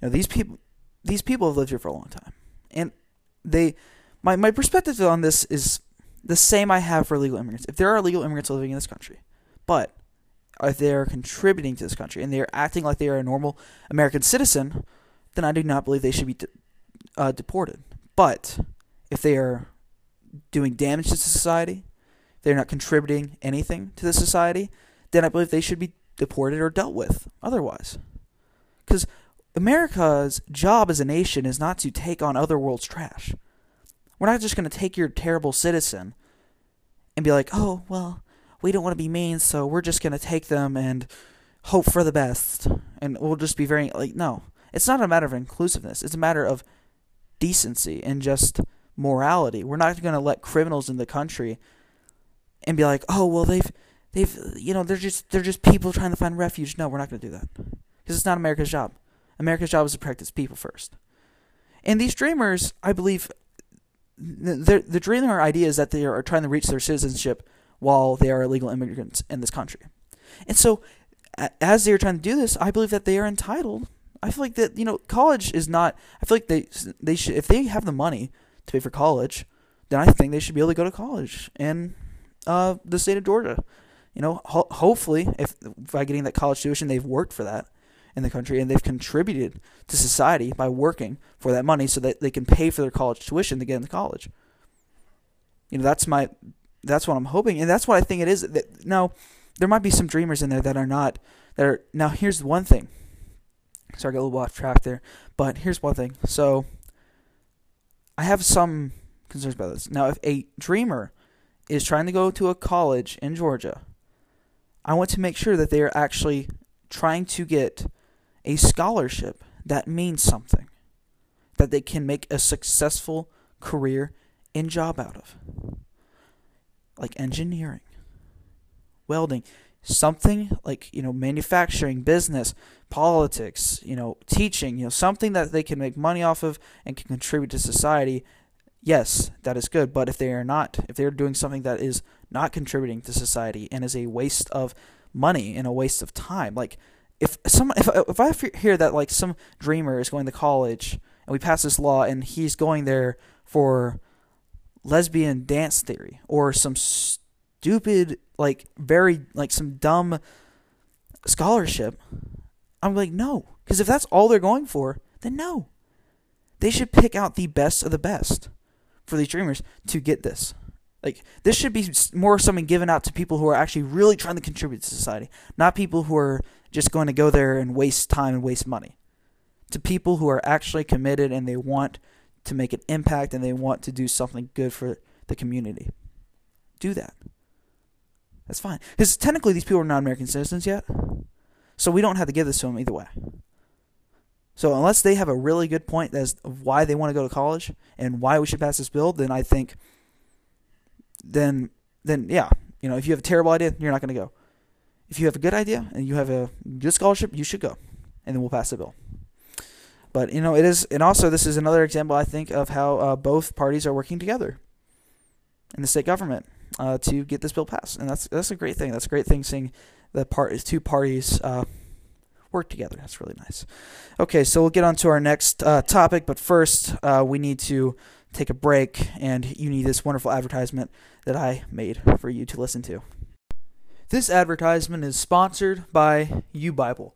You 0.00 0.08
know, 0.08 0.08
these 0.10 0.26
people, 0.26 0.58
these 1.02 1.22
people 1.22 1.48
have 1.48 1.56
lived 1.56 1.70
here 1.70 1.78
for 1.78 1.88
a 1.88 1.92
long 1.92 2.08
time, 2.10 2.32
and 2.70 2.92
they, 3.44 3.74
my 4.22 4.36
my 4.36 4.50
perspective 4.50 5.00
on 5.00 5.20
this 5.20 5.44
is 5.46 5.80
the 6.24 6.36
same 6.36 6.70
I 6.70 6.78
have 6.78 7.06
for 7.06 7.16
illegal 7.16 7.38
immigrants. 7.38 7.66
If 7.68 7.76
there 7.76 7.90
are 7.90 7.96
illegal 7.96 8.22
immigrants 8.22 8.50
living 8.50 8.70
in 8.70 8.76
this 8.76 8.86
country, 8.86 9.20
but 9.66 9.94
if 10.62 10.78
they 10.78 10.94
are 10.94 11.06
contributing 11.06 11.76
to 11.76 11.84
this 11.84 11.94
country 11.94 12.22
and 12.22 12.32
they 12.32 12.40
are 12.40 12.48
acting 12.52 12.84
like 12.84 12.98
they 12.98 13.08
are 13.08 13.18
a 13.18 13.22
normal 13.22 13.58
American 13.90 14.22
citizen, 14.22 14.84
then 15.34 15.44
I 15.44 15.52
do 15.52 15.62
not 15.62 15.84
believe 15.84 16.02
they 16.02 16.10
should 16.10 16.26
be 16.26 16.34
de- 16.34 16.46
uh, 17.16 17.32
deported. 17.32 17.82
But 18.16 18.58
if 19.10 19.20
they 19.20 19.36
are 19.36 19.68
doing 20.50 20.74
damage 20.74 21.10
to 21.10 21.16
society, 21.16 21.84
they're 22.42 22.54
not 22.54 22.68
contributing 22.68 23.36
anything 23.42 23.92
to 23.96 24.06
the 24.06 24.12
society, 24.12 24.70
then 25.10 25.24
I 25.24 25.28
believe 25.28 25.50
they 25.50 25.60
should 25.60 25.78
be 25.78 25.92
deported 26.16 26.60
or 26.60 26.70
dealt 26.70 26.94
with 26.94 27.28
otherwise. 27.42 27.98
Because 28.86 29.06
America's 29.56 30.40
job 30.50 30.90
as 30.90 31.00
a 31.00 31.04
nation 31.04 31.46
is 31.46 31.60
not 31.60 31.78
to 31.78 31.90
take 31.90 32.22
on 32.22 32.36
other 32.36 32.58
world's 32.58 32.86
trash. 32.86 33.34
We're 34.24 34.30
not 34.30 34.40
just 34.40 34.56
going 34.56 34.64
to 34.66 34.74
take 34.74 34.96
your 34.96 35.10
terrible 35.10 35.52
citizen 35.52 36.14
and 37.14 37.24
be 37.24 37.30
like, 37.30 37.50
oh, 37.52 37.82
well, 37.90 38.22
we 38.62 38.72
don't 38.72 38.82
want 38.82 38.96
to 38.96 39.02
be 39.02 39.06
mean, 39.06 39.38
so 39.38 39.66
we're 39.66 39.82
just 39.82 40.02
going 40.02 40.14
to 40.14 40.18
take 40.18 40.46
them 40.46 40.78
and 40.78 41.06
hope 41.64 41.92
for 41.92 42.02
the 42.02 42.10
best. 42.10 42.66
And 43.02 43.18
we'll 43.20 43.36
just 43.36 43.58
be 43.58 43.66
very, 43.66 43.90
like, 43.94 44.14
no. 44.14 44.44
It's 44.72 44.88
not 44.88 45.02
a 45.02 45.08
matter 45.08 45.26
of 45.26 45.34
inclusiveness, 45.34 46.02
it's 46.02 46.14
a 46.14 46.18
matter 46.18 46.42
of 46.42 46.64
decency 47.38 48.02
and 48.02 48.22
just 48.22 48.62
morality. 48.96 49.62
We're 49.62 49.76
not 49.76 50.00
going 50.00 50.14
to 50.14 50.20
let 50.20 50.40
criminals 50.40 50.88
in 50.88 50.96
the 50.96 51.04
country 51.04 51.58
and 52.66 52.78
be 52.78 52.86
like, 52.86 53.04
oh, 53.10 53.26
well, 53.26 53.44
they've, 53.44 53.70
they've, 54.12 54.38
you 54.56 54.72
know, 54.72 54.84
they're 54.84 54.96
just, 54.96 55.28
they're 55.32 55.42
just 55.42 55.60
people 55.60 55.92
trying 55.92 56.12
to 56.12 56.16
find 56.16 56.38
refuge. 56.38 56.78
No, 56.78 56.88
we're 56.88 56.96
not 56.96 57.10
going 57.10 57.20
to 57.20 57.26
do 57.26 57.32
that. 57.32 57.48
Because 57.52 58.16
it's 58.16 58.24
not 58.24 58.38
America's 58.38 58.70
job. 58.70 58.94
America's 59.38 59.68
job 59.68 59.84
is 59.84 59.92
to 59.92 59.98
protect 59.98 60.22
its 60.22 60.30
people 60.30 60.56
first. 60.56 60.96
And 61.84 62.00
these 62.00 62.14
dreamers, 62.14 62.72
I 62.82 62.94
believe, 62.94 63.30
the, 64.16 64.84
the 64.86 65.00
dreamer 65.00 65.40
idea 65.40 65.66
is 65.66 65.76
that 65.76 65.90
they 65.90 66.04
are 66.04 66.22
trying 66.22 66.42
to 66.42 66.48
reach 66.48 66.66
their 66.66 66.80
citizenship 66.80 67.48
while 67.78 68.16
they 68.16 68.30
are 68.30 68.42
illegal 68.42 68.68
immigrants 68.68 69.22
in 69.28 69.40
this 69.40 69.50
country. 69.50 69.80
And 70.46 70.56
so, 70.56 70.82
as 71.60 71.84
they're 71.84 71.98
trying 71.98 72.16
to 72.16 72.22
do 72.22 72.36
this, 72.36 72.56
I 72.60 72.70
believe 72.70 72.90
that 72.90 73.04
they 73.04 73.18
are 73.18 73.26
entitled. 73.26 73.88
I 74.22 74.30
feel 74.30 74.44
like 74.44 74.54
that 74.54 74.78
you 74.78 74.84
know, 74.84 74.98
college 74.98 75.52
is 75.52 75.68
not. 75.68 75.96
I 76.22 76.26
feel 76.26 76.36
like 76.36 76.46
they 76.46 76.68
they 77.00 77.16
should 77.16 77.34
if 77.34 77.46
they 77.46 77.64
have 77.64 77.84
the 77.84 77.92
money 77.92 78.32
to 78.66 78.72
pay 78.72 78.80
for 78.80 78.90
college, 78.90 79.44
then 79.88 80.00
I 80.00 80.06
think 80.06 80.32
they 80.32 80.40
should 80.40 80.54
be 80.54 80.60
able 80.60 80.70
to 80.70 80.74
go 80.74 80.84
to 80.84 80.90
college 80.90 81.50
in 81.58 81.94
uh, 82.46 82.76
the 82.84 82.98
state 82.98 83.16
of 83.16 83.24
Georgia. 83.24 83.62
You 84.14 84.22
know, 84.22 84.40
ho- 84.44 84.68
hopefully, 84.70 85.28
if 85.38 85.54
by 85.92 86.04
getting 86.04 86.24
that 86.24 86.34
college 86.34 86.62
tuition, 86.62 86.88
they've 86.88 87.04
worked 87.04 87.32
for 87.32 87.44
that 87.44 87.66
in 88.16 88.22
the 88.22 88.30
country 88.30 88.60
and 88.60 88.70
they've 88.70 88.82
contributed 88.82 89.60
to 89.88 89.96
society 89.96 90.52
by 90.56 90.68
working 90.68 91.18
for 91.38 91.52
that 91.52 91.64
money 91.64 91.86
so 91.86 92.00
that 92.00 92.20
they 92.20 92.30
can 92.30 92.44
pay 92.44 92.70
for 92.70 92.82
their 92.82 92.90
college 92.90 93.20
tuition 93.20 93.58
to 93.58 93.64
get 93.64 93.76
into 93.76 93.88
college. 93.88 94.28
You 95.70 95.78
know, 95.78 95.84
that's 95.84 96.06
my 96.06 96.28
that's 96.82 97.08
what 97.08 97.16
I'm 97.16 97.26
hoping 97.26 97.60
and 97.60 97.68
that's 97.68 97.88
what 97.88 97.96
I 97.96 98.02
think 98.02 98.22
it 98.22 98.28
is 98.28 98.42
that 98.42 98.84
now 98.84 99.12
there 99.58 99.68
might 99.68 99.82
be 99.82 99.90
some 99.90 100.06
dreamers 100.06 100.42
in 100.42 100.50
there 100.50 100.60
that 100.60 100.76
are 100.76 100.86
not 100.86 101.18
that 101.56 101.66
are 101.66 101.84
now 101.92 102.08
here's 102.08 102.42
one 102.42 102.64
thing. 102.64 102.88
Sorry, 103.96 104.12
I 104.12 104.14
got 104.14 104.20
a 104.20 104.24
little 104.24 104.38
off 104.38 104.54
track 104.54 104.82
there, 104.82 105.02
but 105.36 105.58
here's 105.58 105.82
one 105.82 105.94
thing. 105.94 106.16
So 106.26 106.64
I 108.18 108.24
have 108.24 108.44
some 108.44 108.92
concerns 109.28 109.54
about 109.54 109.72
this. 109.72 109.90
Now, 109.90 110.08
if 110.08 110.18
a 110.24 110.46
dreamer 110.58 111.12
is 111.68 111.84
trying 111.84 112.06
to 112.06 112.12
go 112.12 112.30
to 112.30 112.48
a 112.48 112.54
college 112.54 113.18
in 113.22 113.34
Georgia, 113.34 113.82
I 114.84 114.94
want 114.94 115.10
to 115.10 115.20
make 115.20 115.36
sure 115.36 115.56
that 115.56 115.70
they 115.70 115.80
are 115.82 115.96
actually 115.96 116.48
trying 116.90 117.24
to 117.24 117.44
get 117.44 117.86
a 118.44 118.56
scholarship 118.56 119.42
that 119.64 119.88
means 119.88 120.22
something, 120.22 120.68
that 121.58 121.70
they 121.70 121.80
can 121.80 122.06
make 122.06 122.26
a 122.30 122.38
successful 122.38 123.30
career 123.60 124.12
and 124.54 124.68
job 124.68 124.98
out 124.98 125.16
of. 125.16 125.36
Like 126.98 127.18
engineering, 127.18 127.80
welding, 129.08 129.42
something 129.82 130.56
like, 130.64 130.92
you 130.92 131.02
know, 131.02 131.12
manufacturing, 131.12 132.02
business, 132.02 132.54
politics, 132.90 133.80
you 133.82 133.96
know, 133.96 134.16
teaching, 134.26 134.78
you 134.78 134.84
know, 134.84 134.90
something 134.90 135.32
that 135.32 135.52
they 135.52 135.62
can 135.62 135.78
make 135.78 135.96
money 135.96 136.22
off 136.22 136.42
of 136.42 136.58
and 136.84 136.96
can 136.96 137.08
contribute 137.08 137.50
to 137.50 137.58
society. 137.58 138.24
Yes, 138.82 139.30
that 139.42 139.56
is 139.56 139.68
good, 139.68 139.92
but 139.92 140.08
if 140.08 140.18
they 140.18 140.32
are 140.32 140.44
not, 140.44 140.78
if 140.88 140.96
they're 140.96 141.10
doing 141.10 141.34
something 141.34 141.62
that 141.62 141.80
is 141.80 142.02
not 142.30 142.52
contributing 142.52 143.00
to 143.02 143.12
society 143.12 143.68
and 143.72 143.84
is 143.84 143.96
a 143.96 144.06
waste 144.06 144.50
of 144.50 144.74
money 145.12 145.56
and 145.56 145.66
a 145.66 145.72
waste 145.72 146.02
of 146.02 146.14
time, 146.14 146.54
like 146.54 146.76
if 147.20 147.38
some 147.46 147.72
if 147.76 147.88
if 147.88 148.20
I 148.20 148.32
hear 148.58 148.76
that 148.76 148.94
like 148.94 149.10
some 149.10 149.36
dreamer 149.58 150.00
is 150.00 150.10
going 150.10 150.26
to 150.26 150.32
college 150.32 150.98
and 151.26 151.32
we 151.32 151.38
pass 151.38 151.62
this 151.62 151.78
law 151.78 152.02
and 152.02 152.24
he's 152.24 152.56
going 152.56 152.84
there 152.84 153.16
for 153.44 154.00
lesbian 154.82 155.46
dance 155.46 155.82
theory 155.82 156.20
or 156.28 156.52
some 156.52 156.76
stupid 156.76 158.18
like 158.38 158.66
very 158.76 159.20
like 159.32 159.50
some 159.50 159.76
dumb 159.76 160.18
scholarship 161.26 161.98
i'm 162.82 162.94
like 162.94 163.10
no. 163.10 163.48
Because 163.64 163.80
if 163.80 163.86
that's 163.86 164.04
all 164.06 164.28
they're 164.28 164.38
going 164.38 164.66
for 164.66 165.00
then 165.22 165.36
no. 165.36 165.68
They 166.60 166.70
should 166.70 166.92
pick 166.92 167.14
out 167.14 167.34
the 167.34 167.46
best 167.46 167.82
of 167.82 167.90
the 167.90 167.98
best 167.98 168.48
for 169.06 169.16
these 169.16 169.28
dreamers 169.28 169.62
to 169.86 170.00
get 170.00 170.22
this. 170.22 170.54
Like 171.02 171.22
this 171.42 171.56
should 171.56 171.72
be 171.72 171.90
more 172.14 172.38
something 172.38 172.64
given 172.64 172.88
out 172.90 173.04
to 173.04 173.12
people 173.12 173.38
who 173.38 173.46
are 173.46 173.54
actually 173.54 173.82
really 173.82 174.16
trying 174.16 174.36
to 174.36 174.40
contribute 174.40 174.82
to 174.82 174.88
society 174.88 175.30
not 175.56 175.74
people 175.74 176.04
who 176.04 176.16
are 176.16 176.40
just 176.74 176.90
going 176.90 177.06
to 177.06 177.12
go 177.12 177.30
there 177.30 177.56
and 177.56 177.74
waste 177.74 178.10
time 178.10 178.34
and 178.34 178.42
waste 178.42 178.66
money. 178.66 178.98
To 179.70 179.78
people 179.78 180.16
who 180.16 180.28
are 180.28 180.44
actually 180.44 180.82
committed 180.82 181.30
and 181.30 181.48
they 181.48 181.56
want 181.56 182.00
to 182.44 182.54
make 182.54 182.72
an 182.72 182.80
impact 182.88 183.32
and 183.32 183.42
they 183.42 183.52
want 183.52 183.80
to 183.82 183.92
do 183.92 184.08
something 184.08 184.50
good 184.54 184.72
for 184.72 184.98
the 185.28 185.36
community. 185.36 185.90
Do 186.80 186.92
that. 186.94 187.14
That's 188.48 188.60
fine. 188.60 188.80
Because 188.90 189.16
technically, 189.16 189.52
these 189.52 189.64
people 189.64 189.78
are 189.78 189.84
not 189.84 189.98
American 189.98 190.26
citizens 190.26 190.66
yet. 190.66 190.84
So 191.76 191.92
we 191.92 192.02
don't 192.02 192.16
have 192.16 192.26
to 192.26 192.32
give 192.32 192.46
this 192.46 192.58
to 192.58 192.66
them 192.66 192.78
either 192.78 192.92
way. 192.92 193.06
So 194.56 194.74
unless 194.74 195.00
they 195.00 195.14
have 195.14 195.28
a 195.28 195.34
really 195.34 195.68
good 195.68 195.86
point 195.86 196.12
as 196.12 196.36
of 196.44 196.62
why 196.62 196.84
they 196.84 196.94
want 196.96 197.10
to 197.10 197.14
go 197.14 197.26
to 197.26 197.32
college 197.32 197.72
and 197.96 198.20
why 198.20 198.38
we 198.38 198.46
should 198.46 198.60
pass 198.60 198.78
this 198.78 198.88
bill, 198.88 199.12
then 199.12 199.30
I 199.30 199.42
think 199.42 199.76
then 201.24 201.70
then 202.04 202.26
yeah, 202.28 202.50
you 202.80 202.88
know, 202.88 202.96
if 202.96 203.06
you 203.06 203.12
have 203.12 203.20
a 203.20 203.22
terrible 203.22 203.52
idea, 203.52 203.74
you're 203.78 203.92
not 203.92 204.00
going 204.00 204.14
to 204.14 204.20
go 204.20 204.32
if 205.08 205.18
you 205.18 205.26
have 205.26 205.36
a 205.36 205.40
good 205.40 205.54
idea 205.54 205.88
and 205.94 206.06
you 206.06 206.14
have 206.14 206.30
a 206.30 206.50
good 206.78 206.92
scholarship, 206.92 207.30
you 207.34 207.44
should 207.44 207.60
go, 207.60 207.76
and 208.26 208.34
then 208.34 208.40
we'll 208.40 208.50
pass 208.50 208.70
the 208.70 208.76
bill. 208.76 208.94
But 210.12 210.32
you 210.32 210.40
know, 210.40 210.54
it 210.54 210.64
is, 210.64 210.84
and 210.86 211.02
also 211.02 211.28
this 211.28 211.46
is 211.46 211.56
another 211.56 211.82
example 211.82 212.16
I 212.16 212.24
think 212.24 212.50
of 212.50 212.70
how 212.70 212.98
uh, 212.98 213.16
both 213.16 213.56
parties 213.56 213.86
are 213.86 213.92
working 213.92 214.18
together 214.18 214.58
in 215.76 215.82
the 215.82 215.88
state 215.88 216.06
government 216.06 216.46
uh, 216.78 216.98
to 216.98 217.24
get 217.24 217.40
this 217.40 217.52
bill 217.52 217.66
passed, 217.66 217.98
and 217.98 218.08
that's 218.08 218.28
that's 218.28 218.50
a 218.50 218.56
great 218.56 218.76
thing. 218.76 218.92
That's 218.92 219.06
a 219.06 219.08
great 219.08 219.26
thing 219.26 219.42
seeing 219.42 219.72
the 220.12 220.24
part 220.24 220.52
is 220.52 220.62
two 220.62 220.80
parties 220.80 221.40
uh, 221.42 221.64
work 222.52 222.68
together. 222.68 222.96
That's 222.96 223.20
really 223.20 223.34
nice. 223.38 223.66
Okay, 224.18 224.44
so 224.44 224.60
we'll 224.60 224.70
get 224.70 224.84
on 224.84 224.94
to 224.96 225.08
our 225.08 225.20
next 225.20 225.62
uh, 225.62 225.82
topic, 225.82 226.26
but 226.26 226.38
first 226.38 226.94
uh, 227.02 227.24
we 227.26 227.38
need 227.38 227.58
to 227.60 227.96
take 228.32 228.50
a 228.50 228.54
break, 228.54 229.08
and 229.20 229.56
you 229.58 229.68
need 229.68 229.84
this 229.84 230.04
wonderful 230.04 230.30
advertisement 230.30 230.90
that 231.26 231.36
I 231.36 231.64
made 231.70 232.00
for 232.18 232.30
you 232.30 232.46
to 232.46 232.60
listen 232.60 232.82
to. 232.82 233.02
This 234.14 234.30
advertisement 234.30 235.02
is 235.02 235.18
sponsored 235.18 235.92
by 235.92 236.44
YouBible. 236.54 237.14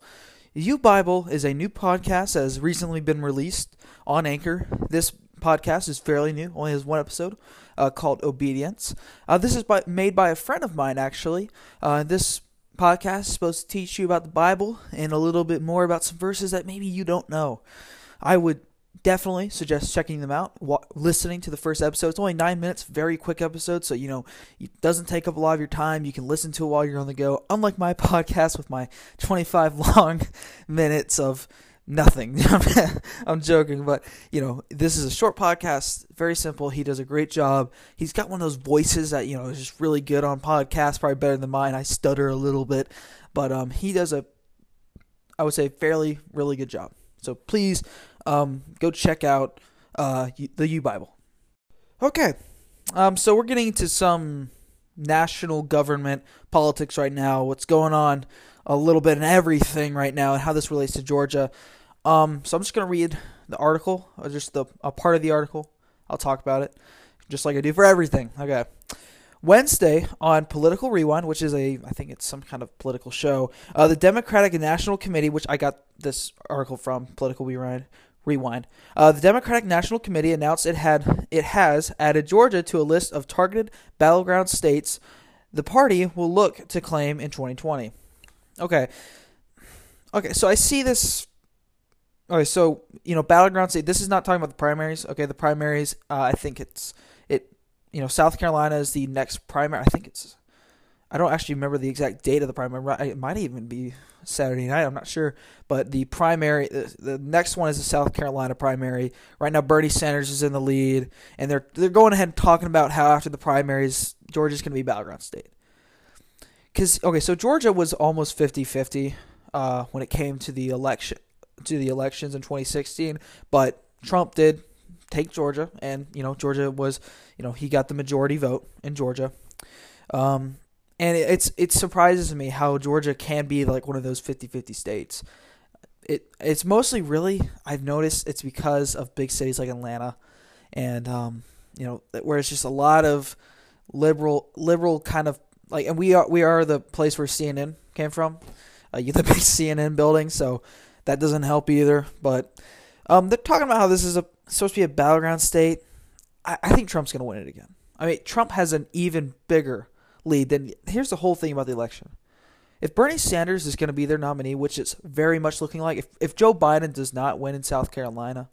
YouBible 0.56 1.30
is 1.30 1.44
a 1.44 1.54
new 1.54 1.68
podcast 1.68 2.32
that 2.32 2.40
has 2.40 2.58
recently 2.58 3.00
been 3.00 3.22
released 3.22 3.76
on 4.04 4.26
Anchor. 4.26 4.66
This 4.90 5.12
podcast 5.40 5.88
is 5.88 6.00
fairly 6.00 6.32
new, 6.32 6.52
only 6.56 6.72
has 6.72 6.84
one 6.84 6.98
episode 6.98 7.36
uh, 7.76 7.90
called 7.90 8.20
Obedience. 8.24 8.96
Uh, 9.28 9.38
this 9.38 9.54
is 9.54 9.62
by, 9.62 9.84
made 9.86 10.16
by 10.16 10.30
a 10.30 10.34
friend 10.34 10.64
of 10.64 10.74
mine, 10.74 10.98
actually. 10.98 11.50
Uh, 11.80 12.02
this 12.02 12.40
podcast 12.76 13.20
is 13.20 13.26
supposed 13.28 13.60
to 13.60 13.68
teach 13.68 13.96
you 14.00 14.04
about 14.04 14.24
the 14.24 14.30
Bible 14.30 14.80
and 14.90 15.12
a 15.12 15.18
little 15.18 15.44
bit 15.44 15.62
more 15.62 15.84
about 15.84 16.02
some 16.02 16.18
verses 16.18 16.50
that 16.50 16.66
maybe 16.66 16.86
you 16.86 17.04
don't 17.04 17.30
know. 17.30 17.60
I 18.20 18.36
would 18.36 18.58
definitely 19.02 19.48
suggest 19.48 19.94
checking 19.94 20.20
them 20.20 20.30
out 20.30 20.56
listening 20.94 21.40
to 21.42 21.50
the 21.50 21.56
first 21.56 21.82
episode. 21.82 22.08
It's 22.08 22.18
only 22.18 22.34
nine 22.34 22.60
minutes 22.60 22.82
very 22.82 23.16
quick 23.16 23.40
episode 23.40 23.84
so 23.84 23.94
you 23.94 24.08
know 24.08 24.24
it 24.58 24.80
doesn't 24.80 25.06
take 25.06 25.28
up 25.28 25.36
a 25.36 25.40
lot 25.40 25.54
of 25.54 25.60
your 25.60 25.68
time. 25.68 26.04
You 26.04 26.12
can 26.12 26.26
listen 26.26 26.52
to 26.52 26.64
it 26.64 26.68
while 26.68 26.84
you're 26.84 26.98
on 26.98 27.06
the 27.06 27.14
go 27.14 27.44
unlike 27.50 27.78
my 27.78 27.94
podcast 27.94 28.56
with 28.56 28.70
my 28.70 28.88
25 29.18 29.78
long 29.96 30.22
minutes 30.66 31.18
of 31.18 31.48
nothing. 31.86 32.38
I'm 33.26 33.40
joking 33.40 33.84
but 33.84 34.04
you 34.30 34.40
know 34.40 34.62
this 34.70 34.96
is 34.96 35.04
a 35.04 35.10
short 35.10 35.36
podcast 35.36 36.06
very 36.14 36.34
simple. 36.34 36.70
He 36.70 36.82
does 36.82 36.98
a 36.98 37.04
great 37.04 37.30
job. 37.30 37.72
He's 37.96 38.12
got 38.12 38.28
one 38.28 38.40
of 38.40 38.44
those 38.44 38.56
voices 38.56 39.10
that 39.10 39.26
you 39.26 39.36
know 39.36 39.46
is 39.46 39.58
just 39.58 39.80
really 39.80 40.00
good 40.00 40.24
on 40.24 40.40
podcasts 40.40 41.00
probably 41.00 41.16
better 41.16 41.36
than 41.36 41.50
mine. 41.50 41.74
I 41.74 41.82
stutter 41.82 42.28
a 42.28 42.36
little 42.36 42.64
bit 42.64 42.90
but 43.34 43.52
um 43.52 43.70
he 43.70 43.92
does 43.92 44.12
a 44.12 44.24
i 45.38 45.44
would 45.44 45.54
say 45.54 45.68
fairly 45.68 46.18
really 46.32 46.56
good 46.56 46.68
job. 46.68 46.92
So 47.20 47.34
please 47.34 47.82
um, 48.28 48.62
go 48.78 48.90
check 48.90 49.24
out 49.24 49.58
uh, 49.94 50.28
the 50.56 50.80
YouBible. 50.80 51.08
Okay, 52.02 52.34
um, 52.94 53.16
so 53.16 53.34
we're 53.34 53.44
getting 53.44 53.68
into 53.68 53.88
some 53.88 54.50
national 54.96 55.62
government 55.62 56.22
politics 56.50 56.98
right 56.98 57.12
now. 57.12 57.44
What's 57.44 57.64
going 57.64 57.94
on 57.94 58.26
a 58.66 58.76
little 58.76 59.00
bit 59.00 59.16
in 59.16 59.24
everything 59.24 59.94
right 59.94 60.14
now, 60.14 60.34
and 60.34 60.42
how 60.42 60.52
this 60.52 60.70
relates 60.70 60.92
to 60.92 61.02
Georgia. 61.02 61.50
Um, 62.04 62.42
so 62.44 62.56
I'm 62.56 62.62
just 62.62 62.74
gonna 62.74 62.86
read 62.86 63.16
the 63.48 63.56
article, 63.56 64.10
or 64.18 64.28
just 64.28 64.52
the 64.52 64.66
a 64.82 64.92
part 64.92 65.16
of 65.16 65.22
the 65.22 65.30
article. 65.30 65.72
I'll 66.10 66.18
talk 66.18 66.40
about 66.40 66.62
it, 66.62 66.76
just 67.30 67.44
like 67.44 67.56
I 67.56 67.62
do 67.62 67.72
for 67.72 67.84
everything. 67.84 68.30
Okay. 68.38 68.64
Wednesday 69.40 70.06
on 70.20 70.46
Political 70.46 70.90
Rewind, 70.90 71.26
which 71.26 71.42
is 71.42 71.54
a, 71.54 71.78
I 71.84 71.90
think 71.90 72.10
it's 72.10 72.24
some 72.24 72.42
kind 72.42 72.60
of 72.60 72.76
political 72.78 73.12
show, 73.12 73.52
uh, 73.74 73.86
the 73.86 73.94
Democratic 73.94 74.52
National 74.54 74.96
Committee, 74.96 75.30
which 75.30 75.46
I 75.48 75.56
got 75.56 75.78
this 75.96 76.32
article 76.50 76.76
from 76.76 77.06
Political 77.06 77.46
Rewind, 77.46 77.84
Rewind. 78.28 78.66
Uh, 78.96 79.10
the 79.12 79.20
Democratic 79.20 79.64
National 79.64 79.98
Committee 79.98 80.32
announced 80.32 80.66
it 80.66 80.76
had 80.76 81.26
it 81.30 81.44
has 81.44 81.92
added 81.98 82.26
Georgia 82.26 82.62
to 82.62 82.80
a 82.80 82.82
list 82.82 83.12
of 83.12 83.26
targeted 83.26 83.70
battleground 83.98 84.48
states 84.48 85.00
the 85.52 85.62
party 85.62 86.10
will 86.14 86.32
look 86.32 86.68
to 86.68 86.80
claim 86.80 87.20
in 87.20 87.30
2020. 87.30 87.90
Okay. 88.60 88.88
Okay, 90.12 90.32
so 90.32 90.46
I 90.46 90.54
see 90.54 90.82
this 90.82 91.26
Okay, 92.30 92.44
so 92.44 92.82
you 93.04 93.14
know, 93.14 93.22
battleground 93.22 93.70
state. 93.70 93.86
This 93.86 94.00
is 94.00 94.08
not 94.08 94.24
talking 94.24 94.36
about 94.36 94.50
the 94.50 94.54
primaries. 94.54 95.06
Okay, 95.06 95.24
the 95.24 95.34
primaries. 95.34 95.96
Uh, 96.10 96.20
I 96.20 96.32
think 96.32 96.60
it's 96.60 96.92
it. 97.28 97.50
You 97.90 98.02
know, 98.02 98.06
South 98.06 98.38
Carolina 98.38 98.76
is 98.76 98.92
the 98.92 99.06
next 99.06 99.46
primary. 99.48 99.82
I 99.82 99.86
think 99.86 100.06
it's. 100.06 100.36
I 101.10 101.16
don't 101.16 101.32
actually 101.32 101.54
remember 101.54 101.78
the 101.78 101.88
exact 101.88 102.22
date 102.22 102.42
of 102.42 102.48
the 102.48 102.54
primary. 102.54 103.08
It 103.08 103.16
might 103.16 103.38
even 103.38 103.66
be 103.66 103.94
Saturday 104.28 104.66
night. 104.66 104.84
I'm 104.84 104.94
not 104.94 105.06
sure, 105.06 105.34
but 105.66 105.90
the 105.90 106.04
primary, 106.06 106.68
the, 106.68 106.94
the 106.98 107.18
next 107.18 107.56
one 107.56 107.70
is 107.70 107.78
the 107.78 107.84
South 107.84 108.12
Carolina 108.12 108.54
primary. 108.54 109.12
Right 109.38 109.52
now, 109.52 109.62
Bernie 109.62 109.88
Sanders 109.88 110.30
is 110.30 110.42
in 110.42 110.52
the 110.52 110.60
lead, 110.60 111.10
and 111.38 111.50
they're 111.50 111.66
they're 111.74 111.88
going 111.88 112.12
ahead 112.12 112.28
and 112.28 112.36
talking 112.36 112.66
about 112.66 112.92
how 112.92 113.10
after 113.10 113.30
the 113.30 113.38
primaries, 113.38 114.14
Georgia's 114.30 114.62
going 114.62 114.72
to 114.72 114.74
be 114.74 114.82
battleground 114.82 115.22
state. 115.22 115.48
Because 116.72 117.02
okay, 117.02 117.20
so 117.20 117.34
Georgia 117.34 117.72
was 117.72 117.92
almost 117.94 118.38
50-50 118.38 119.14
uh, 119.52 119.84
when 119.90 120.02
it 120.02 120.10
came 120.10 120.38
to 120.40 120.52
the 120.52 120.68
election 120.68 121.18
to 121.64 121.78
the 121.78 121.88
elections 121.88 122.34
in 122.34 122.42
2016, 122.42 123.18
but 123.50 123.82
Trump 124.02 124.34
did 124.34 124.62
take 125.10 125.30
Georgia, 125.30 125.70
and 125.80 126.06
you 126.14 126.22
know 126.22 126.34
Georgia 126.34 126.70
was, 126.70 127.00
you 127.36 127.42
know, 127.42 127.52
he 127.52 127.68
got 127.68 127.88
the 127.88 127.94
majority 127.94 128.36
vote 128.36 128.68
in 128.82 128.94
Georgia, 128.94 129.32
um, 130.12 130.56
and 130.98 131.16
it's 131.16 131.52
it 131.56 131.72
surprises 131.72 132.34
me 132.34 132.48
how 132.48 132.78
Georgia 132.78 133.14
can 133.14 133.46
be 133.46 133.64
like 133.64 133.86
one 133.86 133.96
of 133.96 134.02
those 134.02 134.20
50-50 134.20 134.74
states. 134.74 135.22
It 136.02 136.26
it's 136.40 136.64
mostly 136.64 137.02
really 137.02 137.40
I've 137.64 137.82
noticed 137.82 138.28
it's 138.28 138.42
because 138.42 138.94
of 138.94 139.14
big 139.14 139.30
cities 139.30 139.58
like 139.58 139.68
Atlanta, 139.68 140.16
and 140.72 141.08
um, 141.08 141.42
you 141.76 141.86
know 141.86 142.02
where 142.22 142.38
it's 142.38 142.48
just 142.48 142.64
a 142.64 142.70
lot 142.70 143.04
of 143.04 143.36
liberal 143.92 144.48
liberal 144.56 145.00
kind 145.00 145.28
of 145.28 145.38
like, 145.70 145.86
and 145.86 145.98
we 145.98 146.14
are 146.14 146.28
we 146.28 146.42
are 146.42 146.64
the 146.64 146.80
place 146.80 147.18
where 147.18 147.26
CNN 147.26 147.76
came 147.94 148.10
from, 148.10 148.38
uh, 148.92 148.98
the 148.98 149.12
big 149.12 149.24
CNN 149.24 149.96
building, 149.96 150.30
so 150.30 150.62
that 151.04 151.20
doesn't 151.20 151.42
help 151.42 151.70
either. 151.70 152.06
But 152.22 152.58
um, 153.08 153.28
they're 153.28 153.38
talking 153.38 153.64
about 153.64 153.78
how 153.78 153.86
this 153.86 154.04
is 154.04 154.16
a 154.16 154.24
supposed 154.46 154.74
to 154.74 154.80
be 154.80 154.84
a 154.84 154.88
battleground 154.88 155.42
state. 155.42 155.80
I, 156.44 156.58
I 156.62 156.68
think 156.70 156.88
Trump's 156.88 157.12
going 157.12 157.20
to 157.20 157.24
win 157.24 157.38
it 157.38 157.48
again. 157.48 157.74
I 157.98 158.06
mean, 158.06 158.18
Trump 158.24 158.52
has 158.52 158.72
an 158.72 158.86
even 158.92 159.34
bigger 159.46 159.88
lead 160.28 160.48
than. 160.48 160.72
Here's 160.86 161.10
the 161.10 161.16
whole 161.16 161.34
thing 161.34 161.52
about 161.52 161.66
the 161.66 161.72
election. 161.72 162.10
If 162.80 162.94
Bernie 162.94 163.18
Sanders 163.18 163.66
is 163.66 163.74
going 163.74 163.88
to 163.88 163.94
be 163.94 164.06
their 164.06 164.18
nominee, 164.18 164.54
which 164.54 164.78
it's 164.78 164.94
very 165.02 165.38
much 165.38 165.60
looking 165.60 165.80
like, 165.80 165.98
if, 165.98 166.06
if 166.20 166.36
Joe 166.36 166.54
Biden 166.54 166.92
does 166.92 167.12
not 167.12 167.40
win 167.40 167.56
in 167.56 167.64
South 167.64 167.90
Carolina, 167.90 168.50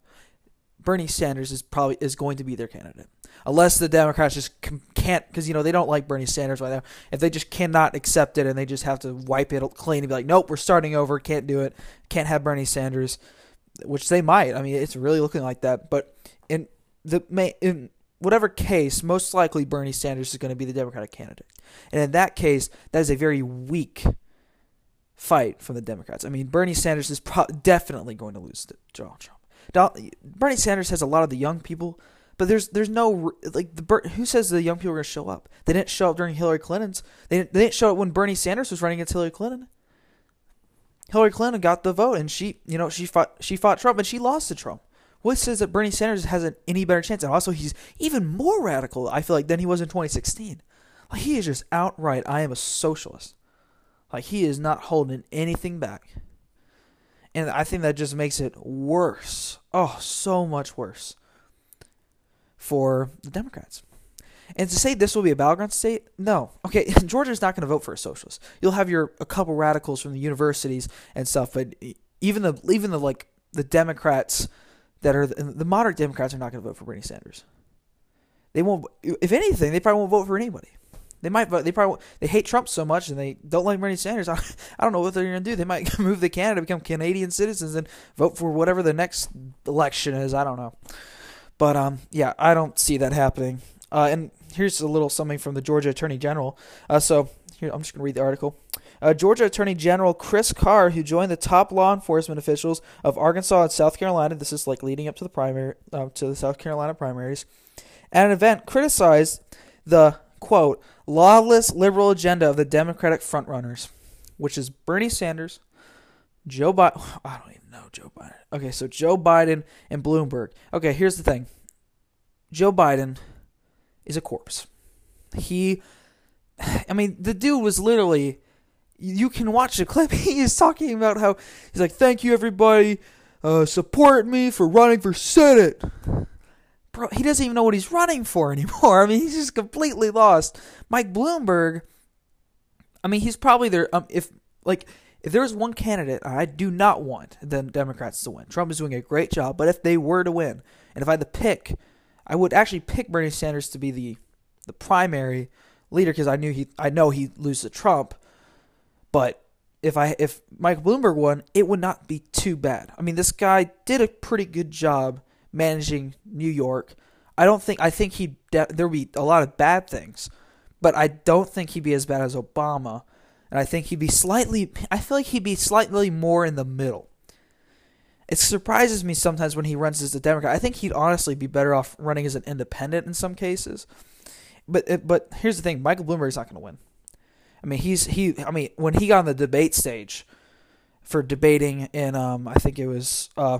Bernie 0.80 1.06
Sanders 1.06 1.52
is 1.52 1.62
probably 1.62 1.96
is 2.00 2.16
going 2.16 2.36
to 2.38 2.44
be 2.44 2.54
their 2.54 2.68
candidate, 2.68 3.08
unless 3.44 3.78
the 3.78 3.88
Democrats 3.88 4.34
just 4.34 4.52
can't 4.94 5.26
because 5.28 5.48
you 5.48 5.54
know 5.54 5.62
they 5.62 5.72
don't 5.72 5.88
like 5.88 6.08
Bernie 6.08 6.26
Sanders 6.26 6.60
right 6.60 6.70
now. 6.70 6.82
If 7.10 7.20
they 7.20 7.30
just 7.30 7.50
cannot 7.50 7.94
accept 7.94 8.38
it 8.38 8.46
and 8.46 8.56
they 8.56 8.66
just 8.66 8.84
have 8.84 9.00
to 9.00 9.14
wipe 9.14 9.52
it 9.52 9.62
clean 9.74 10.04
and 10.04 10.08
be 10.08 10.14
like, 10.14 10.26
nope, 10.26 10.48
we're 10.48 10.56
starting 10.56 10.94
over, 10.94 11.18
can't 11.18 11.46
do 11.46 11.60
it, 11.60 11.74
can't 12.08 12.28
have 12.28 12.44
Bernie 12.44 12.64
Sanders, 12.64 13.18
which 13.84 14.08
they 14.08 14.22
might. 14.22 14.54
I 14.54 14.62
mean, 14.62 14.76
it's 14.76 14.96
really 14.96 15.20
looking 15.20 15.42
like 15.42 15.62
that. 15.62 15.90
But 15.90 16.16
in 16.48 16.68
the 17.04 17.22
in 17.60 17.90
whatever 18.18 18.48
case, 18.48 19.02
most 19.02 19.34
likely 19.34 19.64
Bernie 19.64 19.92
Sanders 19.92 20.32
is 20.32 20.38
going 20.38 20.50
to 20.50 20.56
be 20.56 20.64
the 20.64 20.72
Democratic 20.72 21.12
candidate, 21.12 21.46
and 21.92 22.00
in 22.00 22.10
that 22.12 22.36
case, 22.36 22.70
that 22.92 23.00
is 23.00 23.10
a 23.10 23.16
very 23.16 23.42
weak 23.42 24.04
fight 25.16 25.62
from 25.62 25.74
the 25.74 25.82
Democrats. 25.82 26.24
I 26.24 26.28
mean, 26.28 26.46
Bernie 26.46 26.74
Sanders 26.74 27.10
is 27.10 27.20
pro- 27.20 27.46
definitely 27.46 28.14
going 28.14 28.34
to 28.34 28.40
lose 28.40 28.66
to 28.66 28.76
Donald 28.92 29.20
Trump. 29.20 29.40
Donald, 29.72 29.98
Bernie 30.22 30.56
Sanders 30.56 30.90
has 30.90 31.02
a 31.02 31.06
lot 31.06 31.22
of 31.22 31.30
the 31.30 31.36
young 31.36 31.60
people, 31.60 31.98
but 32.38 32.48
there's 32.48 32.68
there's 32.68 32.88
no 32.88 33.32
like 33.52 33.74
the 33.74 34.10
who 34.10 34.24
says 34.24 34.50
the 34.50 34.62
young 34.62 34.76
people 34.76 34.90
are 34.90 34.96
going 34.96 35.04
to 35.04 35.10
show 35.10 35.28
up? 35.28 35.48
They 35.64 35.72
didn't 35.72 35.88
show 35.88 36.10
up 36.10 36.16
during 36.16 36.34
Hillary 36.34 36.58
Clinton's. 36.58 37.02
They 37.28 37.38
didn't, 37.38 37.52
they 37.52 37.60
didn't 37.60 37.74
show 37.74 37.92
up 37.92 37.96
when 37.96 38.10
Bernie 38.10 38.34
Sanders 38.34 38.70
was 38.70 38.82
running 38.82 38.98
against 38.98 39.12
Hillary 39.12 39.30
Clinton. 39.30 39.68
Hillary 41.10 41.30
Clinton 41.30 41.60
got 41.60 41.82
the 41.82 41.92
vote, 41.92 42.18
and 42.18 42.30
she 42.30 42.60
you 42.66 42.78
know 42.78 42.88
she 42.90 43.06
fought 43.06 43.36
she 43.40 43.56
fought 43.56 43.78
Trump, 43.78 43.98
and 43.98 44.06
she 44.06 44.18
lost 44.18 44.48
to 44.48 44.54
Trump. 44.54 44.82
What 45.26 45.38
says 45.38 45.58
that 45.58 45.72
Bernie 45.72 45.90
Sanders 45.90 46.26
has 46.26 46.44
an 46.44 46.54
any 46.68 46.84
better 46.84 47.02
chance? 47.02 47.24
And 47.24 47.32
also, 47.32 47.50
he's 47.50 47.74
even 47.98 48.24
more 48.24 48.62
radical. 48.62 49.08
I 49.08 49.22
feel 49.22 49.34
like 49.34 49.48
than 49.48 49.58
he 49.58 49.66
was 49.66 49.80
in 49.80 49.88
2016. 49.88 50.62
Like 51.10 51.22
he 51.22 51.36
is 51.36 51.46
just 51.46 51.64
outright, 51.72 52.22
I 52.26 52.42
am 52.42 52.52
a 52.52 52.56
socialist. 52.56 53.34
Like 54.12 54.22
he 54.26 54.44
is 54.44 54.60
not 54.60 54.82
holding 54.82 55.24
anything 55.32 55.80
back. 55.80 56.10
And 57.34 57.50
I 57.50 57.64
think 57.64 57.82
that 57.82 57.96
just 57.96 58.14
makes 58.14 58.38
it 58.38 58.54
worse. 58.64 59.58
Oh, 59.72 59.96
so 59.98 60.46
much 60.46 60.76
worse 60.76 61.16
for 62.56 63.10
the 63.24 63.30
Democrats. 63.30 63.82
And 64.54 64.70
to 64.70 64.76
say 64.76 64.94
this 64.94 65.16
will 65.16 65.24
be 65.24 65.32
a 65.32 65.36
battleground 65.36 65.72
state, 65.72 66.04
no. 66.16 66.52
Okay, 66.64 66.94
Georgia's 67.04 67.42
not 67.42 67.56
going 67.56 67.62
to 67.62 67.66
vote 67.66 67.82
for 67.82 67.92
a 67.92 67.98
socialist. 67.98 68.40
You'll 68.62 68.70
have 68.72 68.88
your 68.88 69.10
a 69.18 69.26
couple 69.26 69.56
radicals 69.56 70.00
from 70.00 70.12
the 70.12 70.20
universities 70.20 70.88
and 71.16 71.26
stuff, 71.26 71.52
but 71.52 71.74
even 72.20 72.42
the 72.42 72.60
even 72.70 72.92
the 72.92 73.00
like 73.00 73.26
the 73.52 73.64
Democrats 73.64 74.46
that 75.02 75.14
are 75.14 75.26
the, 75.26 75.42
the 75.42 75.64
moderate 75.64 75.96
Democrats 75.96 76.34
are 76.34 76.38
not 76.38 76.52
going 76.52 76.62
to 76.62 76.68
vote 76.68 76.76
for 76.76 76.84
Bernie 76.84 77.00
Sanders. 77.00 77.44
They 78.52 78.62
won't. 78.62 78.84
If 79.02 79.32
anything, 79.32 79.72
they 79.72 79.80
probably 79.80 80.00
won't 80.00 80.10
vote 80.10 80.26
for 80.26 80.36
anybody. 80.36 80.68
They 81.22 81.28
might 81.30 81.48
vote. 81.48 81.64
They 81.64 81.72
probably 81.72 82.00
they 82.20 82.26
hate 82.26 82.46
Trump 82.46 82.68
so 82.68 82.84
much 82.84 83.08
and 83.08 83.18
they 83.18 83.36
don't 83.46 83.64
like 83.64 83.80
Bernie 83.80 83.96
Sanders. 83.96 84.28
I, 84.30 84.40
I 84.78 84.84
don't 84.84 84.92
know 84.92 85.00
what 85.00 85.14
they're 85.14 85.24
going 85.24 85.42
to 85.42 85.50
do. 85.50 85.56
They 85.56 85.64
might 85.64 85.98
move 85.98 86.20
to 86.20 86.28
Canada, 86.28 86.60
become 86.60 86.80
Canadian 86.80 87.30
citizens, 87.30 87.74
and 87.74 87.88
vote 88.16 88.36
for 88.36 88.50
whatever 88.52 88.82
the 88.82 88.92
next 88.92 89.30
election 89.66 90.14
is. 90.14 90.34
I 90.34 90.44
don't 90.44 90.56
know. 90.56 90.76
But 91.58 91.76
um, 91.76 91.98
yeah, 92.10 92.34
I 92.38 92.54
don't 92.54 92.78
see 92.78 92.98
that 92.98 93.12
happening. 93.12 93.62
Uh, 93.90 94.08
and 94.10 94.30
here's 94.52 94.80
a 94.80 94.88
little 94.88 95.08
something 95.08 95.38
from 95.38 95.54
the 95.54 95.62
Georgia 95.62 95.90
Attorney 95.90 96.18
General. 96.18 96.58
Uh, 96.88 96.98
so 96.98 97.30
here, 97.58 97.70
I'm 97.72 97.80
just 97.80 97.94
going 97.94 98.00
to 98.00 98.04
read 98.04 98.14
the 98.14 98.22
article. 98.22 98.58
Uh, 99.00 99.14
Georgia 99.14 99.44
Attorney 99.44 99.74
General 99.74 100.14
Chris 100.14 100.52
Carr, 100.52 100.90
who 100.90 101.02
joined 101.02 101.30
the 101.30 101.36
top 101.36 101.70
law 101.70 101.92
enforcement 101.92 102.38
officials 102.38 102.80
of 103.04 103.18
Arkansas 103.18 103.62
and 103.62 103.72
South 103.72 103.98
Carolina, 103.98 104.34
this 104.34 104.52
is 104.52 104.66
like 104.66 104.82
leading 104.82 105.08
up 105.08 105.16
to 105.16 105.24
the 105.24 105.30
primary, 105.30 105.74
uh, 105.92 106.08
to 106.14 106.26
the 106.26 106.36
South 106.36 106.58
Carolina 106.58 106.94
primaries, 106.94 107.46
at 108.12 108.26
an 108.26 108.32
event 108.32 108.66
criticized 108.66 109.42
the 109.84 110.18
quote 110.40 110.82
lawless 111.06 111.74
liberal 111.74 112.10
agenda 112.10 112.48
of 112.48 112.56
the 112.56 112.64
Democratic 112.64 113.20
frontrunners, 113.20 113.88
which 114.36 114.58
is 114.58 114.70
Bernie 114.70 115.08
Sanders, 115.08 115.60
Joe 116.46 116.72
Biden. 116.72 117.02
I 117.24 117.38
don't 117.38 117.50
even 117.50 117.70
know 117.70 117.88
Joe 117.92 118.12
Biden. 118.16 118.34
Okay, 118.52 118.70
so 118.70 118.86
Joe 118.86 119.16
Biden 119.16 119.64
and 119.90 120.02
Bloomberg. 120.02 120.48
Okay, 120.72 120.92
here's 120.92 121.16
the 121.16 121.22
thing 121.22 121.46
Joe 122.52 122.72
Biden 122.72 123.18
is 124.04 124.16
a 124.16 124.20
corpse. 124.20 124.66
He, 125.36 125.82
I 126.88 126.92
mean, 126.92 127.16
the 127.20 127.34
dude 127.34 127.62
was 127.62 127.78
literally. 127.78 128.40
You 128.98 129.30
can 129.30 129.52
watch 129.52 129.76
the 129.76 129.86
clip. 129.86 130.10
He 130.26 130.40
is 130.40 130.56
talking 130.56 130.94
about 130.94 131.18
how 131.18 131.36
he's 131.72 131.80
like, 131.80 131.92
"Thank 131.92 132.24
you, 132.24 132.32
everybody. 132.32 132.98
Uh, 133.42 133.64
support 133.64 134.26
me 134.26 134.50
for 134.50 134.66
running 134.66 135.00
for 135.00 135.12
Senate." 135.12 135.82
bro, 136.96 137.08
he 137.12 137.22
doesn't 137.22 137.44
even 137.44 137.54
know 137.54 137.62
what 137.62 137.74
he's 137.74 137.92
running 137.92 138.24
for 138.24 138.52
anymore. 138.52 139.04
I 139.04 139.06
mean, 139.06 139.20
he's 139.20 139.34
just 139.34 139.54
completely 139.54 140.10
lost. 140.10 140.58
Mike 140.88 141.12
Bloomberg, 141.12 141.82
I 143.04 143.08
mean, 143.08 143.20
he's 143.20 143.36
probably 143.36 143.68
there. 143.68 143.94
Um, 143.94 144.06
if 144.08 144.32
like 144.64 144.88
if 145.22 145.32
there 145.32 145.42
was 145.42 145.54
one 145.54 145.74
candidate 145.74 146.22
I 146.24 146.44
do 146.44 146.70
not 146.70 147.02
want 147.02 147.36
the 147.40 147.62
Democrats 147.62 148.20
to 148.22 148.30
win, 148.30 148.46
Trump 148.46 148.70
is 148.72 148.78
doing 148.78 148.94
a 148.94 149.00
great 149.00 149.30
job. 149.30 149.56
But 149.56 149.68
if 149.68 149.82
they 149.82 149.96
were 149.96 150.24
to 150.24 150.32
win, 150.32 150.62
and 150.94 151.02
if 151.02 151.08
I 151.08 151.12
had 151.12 151.20
to 151.20 151.26
pick, 151.26 151.76
I 152.26 152.34
would 152.34 152.52
actually 152.52 152.80
pick 152.80 153.08
Bernie 153.08 153.30
Sanders 153.30 153.68
to 153.70 153.78
be 153.78 153.90
the 153.92 154.16
the 154.66 154.72
primary 154.72 155.48
leader 155.92 156.10
because 156.10 156.26
I 156.26 156.36
knew 156.36 156.50
he 156.52 156.66
I 156.78 156.90
know 156.90 157.10
he'd 157.10 157.38
lose 157.38 157.60
to 157.60 157.70
Trump. 157.70 158.14
But 159.12 159.42
if 159.82 159.96
I 159.96 160.16
if 160.18 160.40
Mike 160.58 160.82
Bloomberg 160.82 161.14
won, 161.14 161.42
it 161.54 161.68
would 161.68 161.80
not 161.80 162.08
be 162.08 162.20
too 162.32 162.56
bad. 162.56 162.90
I 162.98 163.02
mean, 163.02 163.14
this 163.14 163.32
guy 163.32 163.70
did 163.84 164.00
a 164.00 164.08
pretty 164.08 164.44
good 164.44 164.70
job 164.70 165.20
managing 165.52 166.14
New 166.24 166.50
York. 166.50 166.94
I 167.38 167.44
don't 167.44 167.62
think 167.62 167.80
I 167.80 167.90
think 167.90 168.14
he 168.14 168.36
de- 168.50 168.66
there 168.68 168.88
would 168.88 168.92
be 168.92 169.08
a 169.14 169.24
lot 169.24 169.42
of 169.42 169.56
bad 169.56 169.88
things, 169.88 170.30
but 170.80 170.96
I 170.96 171.08
don't 171.08 171.48
think 171.48 171.70
he'd 171.70 171.82
be 171.82 171.94
as 171.94 172.06
bad 172.06 172.20
as 172.20 172.34
Obama, 172.34 173.02
and 173.50 173.60
I 173.60 173.64
think 173.64 173.86
he'd 173.86 173.98
be 173.98 174.08
slightly. 174.08 174.72
I 174.90 174.98
feel 174.98 175.18
like 175.18 175.26
he'd 175.26 175.44
be 175.44 175.54
slightly 175.54 176.10
more 176.10 176.44
in 176.44 176.56
the 176.56 176.64
middle. 176.64 177.08
It 178.28 178.38
surprises 178.38 179.04
me 179.04 179.14
sometimes 179.14 179.54
when 179.54 179.66
he 179.66 179.76
runs 179.76 180.02
as 180.02 180.14
a 180.14 180.20
Democrat. 180.20 180.54
I 180.54 180.58
think 180.58 180.76
he'd 180.76 180.92
honestly 180.92 181.34
be 181.34 181.46
better 181.46 181.74
off 181.74 181.94
running 181.98 182.26
as 182.26 182.34
an 182.34 182.42
independent 182.44 183.06
in 183.06 183.14
some 183.14 183.34
cases. 183.34 183.86
But 184.66 184.84
eh, 184.88 184.96
but 184.96 185.28
here's 185.36 185.56
the 185.56 185.62
thing: 185.62 185.82
Michael 185.82 186.04
Bloomberg's 186.04 186.36
not 186.36 186.48
going 186.48 186.60
to 186.60 186.64
win. 186.64 186.78
I 187.66 187.68
mean, 187.68 187.80
he's 187.80 188.06
he. 188.06 188.32
I 188.44 188.52
mean, 188.52 188.70
when 188.76 188.94
he 188.94 189.08
got 189.08 189.18
on 189.18 189.24
the 189.24 189.34
debate 189.34 189.74
stage 189.74 190.24
for 191.02 191.20
debating 191.20 191.88
in, 191.92 192.14
um, 192.14 192.46
I 192.46 192.54
think 192.54 192.78
it 192.78 192.86
was 192.86 193.28
uh, 193.36 193.58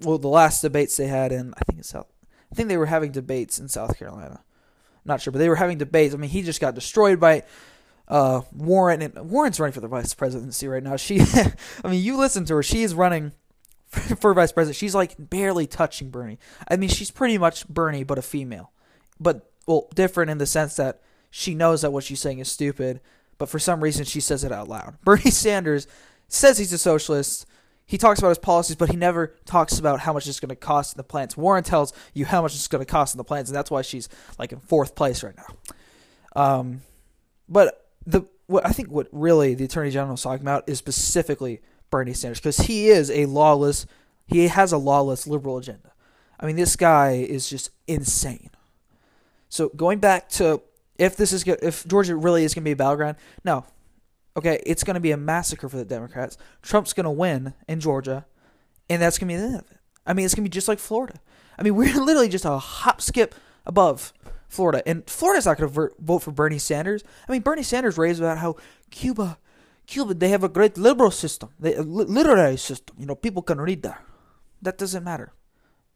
well, 0.00 0.18
the 0.18 0.28
last 0.28 0.60
debates 0.60 0.98
they 0.98 1.06
had 1.06 1.32
in 1.32 1.54
I 1.56 1.64
think 1.64 1.78
it's 1.78 1.88
South. 1.88 2.06
I 2.52 2.54
think 2.54 2.68
they 2.68 2.76
were 2.76 2.86
having 2.86 3.10
debates 3.10 3.58
in 3.58 3.68
South 3.68 3.98
Carolina. 3.98 4.40
I'm 4.42 5.06
not 5.06 5.22
sure, 5.22 5.32
but 5.32 5.38
they 5.38 5.48
were 5.48 5.56
having 5.56 5.78
debates. 5.78 6.14
I 6.14 6.18
mean, 6.18 6.28
he 6.28 6.42
just 6.42 6.60
got 6.60 6.74
destroyed 6.74 7.18
by 7.18 7.44
uh, 8.08 8.42
Warren, 8.52 9.00
and 9.00 9.30
Warren's 9.30 9.58
running 9.58 9.72
for 9.72 9.80
the 9.80 9.88
vice 9.88 10.12
presidency 10.12 10.68
right 10.68 10.82
now. 10.82 10.96
She, 10.96 11.20
I 11.84 11.88
mean, 11.88 12.02
you 12.02 12.18
listen 12.18 12.44
to 12.44 12.56
her. 12.56 12.62
She 12.62 12.82
is 12.82 12.94
running 12.94 13.32
for 13.88 14.34
vice 14.34 14.52
president. 14.52 14.76
She's 14.76 14.94
like 14.94 15.14
barely 15.18 15.66
touching 15.66 16.10
Bernie. 16.10 16.38
I 16.68 16.76
mean, 16.76 16.90
she's 16.90 17.10
pretty 17.10 17.38
much 17.38 17.66
Bernie, 17.68 18.04
but 18.04 18.18
a 18.18 18.22
female. 18.22 18.70
But 19.18 19.50
well, 19.66 19.88
different 19.94 20.30
in 20.30 20.36
the 20.36 20.46
sense 20.46 20.76
that 20.76 21.00
she 21.30 21.54
knows 21.54 21.82
that 21.82 21.92
what 21.92 22.04
she's 22.04 22.20
saying 22.20 22.38
is 22.38 22.50
stupid, 22.50 23.00
but 23.36 23.48
for 23.48 23.58
some 23.58 23.82
reason 23.82 24.04
she 24.04 24.20
says 24.20 24.44
it 24.44 24.52
out 24.52 24.68
loud. 24.68 24.96
Bernie 25.04 25.30
Sanders 25.30 25.86
says 26.28 26.58
he's 26.58 26.72
a 26.72 26.78
socialist 26.78 27.46
he 27.88 27.96
talks 27.96 28.18
about 28.18 28.28
his 28.28 28.38
policies, 28.38 28.76
but 28.76 28.90
he 28.90 28.96
never 28.98 29.34
talks 29.46 29.78
about 29.78 30.00
how 30.00 30.12
much 30.12 30.26
it's 30.26 30.40
going 30.40 30.50
to 30.50 30.56
cost 30.56 30.94
in 30.94 30.98
the 30.98 31.04
plants. 31.04 31.38
Warren 31.38 31.64
tells 31.64 31.94
you 32.12 32.26
how 32.26 32.42
much 32.42 32.54
it's 32.54 32.68
going 32.68 32.84
to 32.84 32.90
cost 32.90 33.14
in 33.14 33.18
the 33.18 33.24
plants, 33.24 33.48
and 33.48 33.56
that's 33.56 33.70
why 33.70 33.80
she's 33.80 34.10
like 34.38 34.52
in 34.52 34.60
fourth 34.60 34.94
place 34.94 35.22
right 35.22 35.34
now. 35.34 35.56
Um, 36.36 36.82
but 37.48 37.88
the 38.06 38.26
what 38.46 38.66
I 38.66 38.72
think 38.72 38.90
what 38.90 39.08
really 39.10 39.54
the 39.54 39.64
attorney 39.64 39.90
general 39.90 40.14
is 40.14 40.22
talking 40.22 40.42
about 40.42 40.68
is 40.68 40.76
specifically 40.76 41.62
Bernie 41.88 42.12
Sanders 42.12 42.40
because 42.40 42.58
he 42.58 42.88
is 42.88 43.10
a 43.10 43.24
lawless, 43.24 43.86
he 44.26 44.48
has 44.48 44.70
a 44.70 44.78
lawless 44.78 45.26
liberal 45.26 45.56
agenda. 45.56 45.92
I 46.38 46.44
mean, 46.44 46.56
this 46.56 46.76
guy 46.76 47.12
is 47.12 47.48
just 47.48 47.70
insane. 47.86 48.50
So 49.48 49.70
going 49.70 49.98
back 49.98 50.28
to 50.32 50.60
if 50.98 51.16
this 51.16 51.32
is 51.32 51.46
if 51.46 51.86
Georgia 51.86 52.16
really 52.16 52.44
is 52.44 52.54
going 52.54 52.62
to 52.62 52.68
be 52.68 52.72
a 52.72 52.76
battleground, 52.76 53.16
no, 53.44 53.64
okay, 54.36 54.60
it's 54.66 54.84
going 54.84 54.94
to 54.94 55.00
be 55.00 55.12
a 55.12 55.16
massacre 55.16 55.68
for 55.68 55.76
the 55.76 55.84
Democrats. 55.84 56.36
Trump's 56.62 56.92
going 56.92 57.04
to 57.04 57.10
win 57.10 57.54
in 57.68 57.80
Georgia, 57.80 58.26
and 58.90 59.00
that's 59.00 59.18
going 59.18 59.28
to 59.28 59.34
be 59.34 59.40
the 59.40 59.46
end 59.46 59.54
of 59.56 59.70
it. 59.70 59.78
I 60.06 60.12
mean, 60.12 60.24
it's 60.24 60.34
going 60.34 60.44
to 60.44 60.50
be 60.50 60.54
just 60.54 60.68
like 60.68 60.78
Florida. 60.78 61.20
I 61.58 61.62
mean, 61.62 61.74
we're 61.76 61.94
literally 62.00 62.28
just 62.28 62.44
a 62.44 62.58
hop 62.58 63.00
skip 63.00 63.34
above 63.64 64.12
Florida, 64.48 64.82
and 64.86 65.08
Florida's 65.08 65.46
not 65.46 65.58
going 65.58 65.72
to 65.72 65.90
vote 65.98 66.18
for 66.20 66.32
Bernie 66.32 66.58
Sanders. 66.58 67.04
I 67.28 67.32
mean, 67.32 67.42
Bernie 67.42 67.62
Sanders 67.62 67.98
raised 67.98 68.20
about 68.20 68.38
how 68.38 68.56
Cuba, 68.90 69.38
Cuba, 69.86 70.14
they 70.14 70.30
have 70.30 70.44
a 70.44 70.48
great 70.48 70.76
liberal 70.76 71.10
system, 71.10 71.50
they, 71.60 71.76
literary 71.76 72.56
system. 72.56 72.96
You 72.98 73.06
know, 73.06 73.14
people 73.14 73.42
can 73.42 73.60
read 73.60 73.82
there. 73.82 74.00
That 74.62 74.78
doesn't 74.78 75.04
matter. 75.04 75.32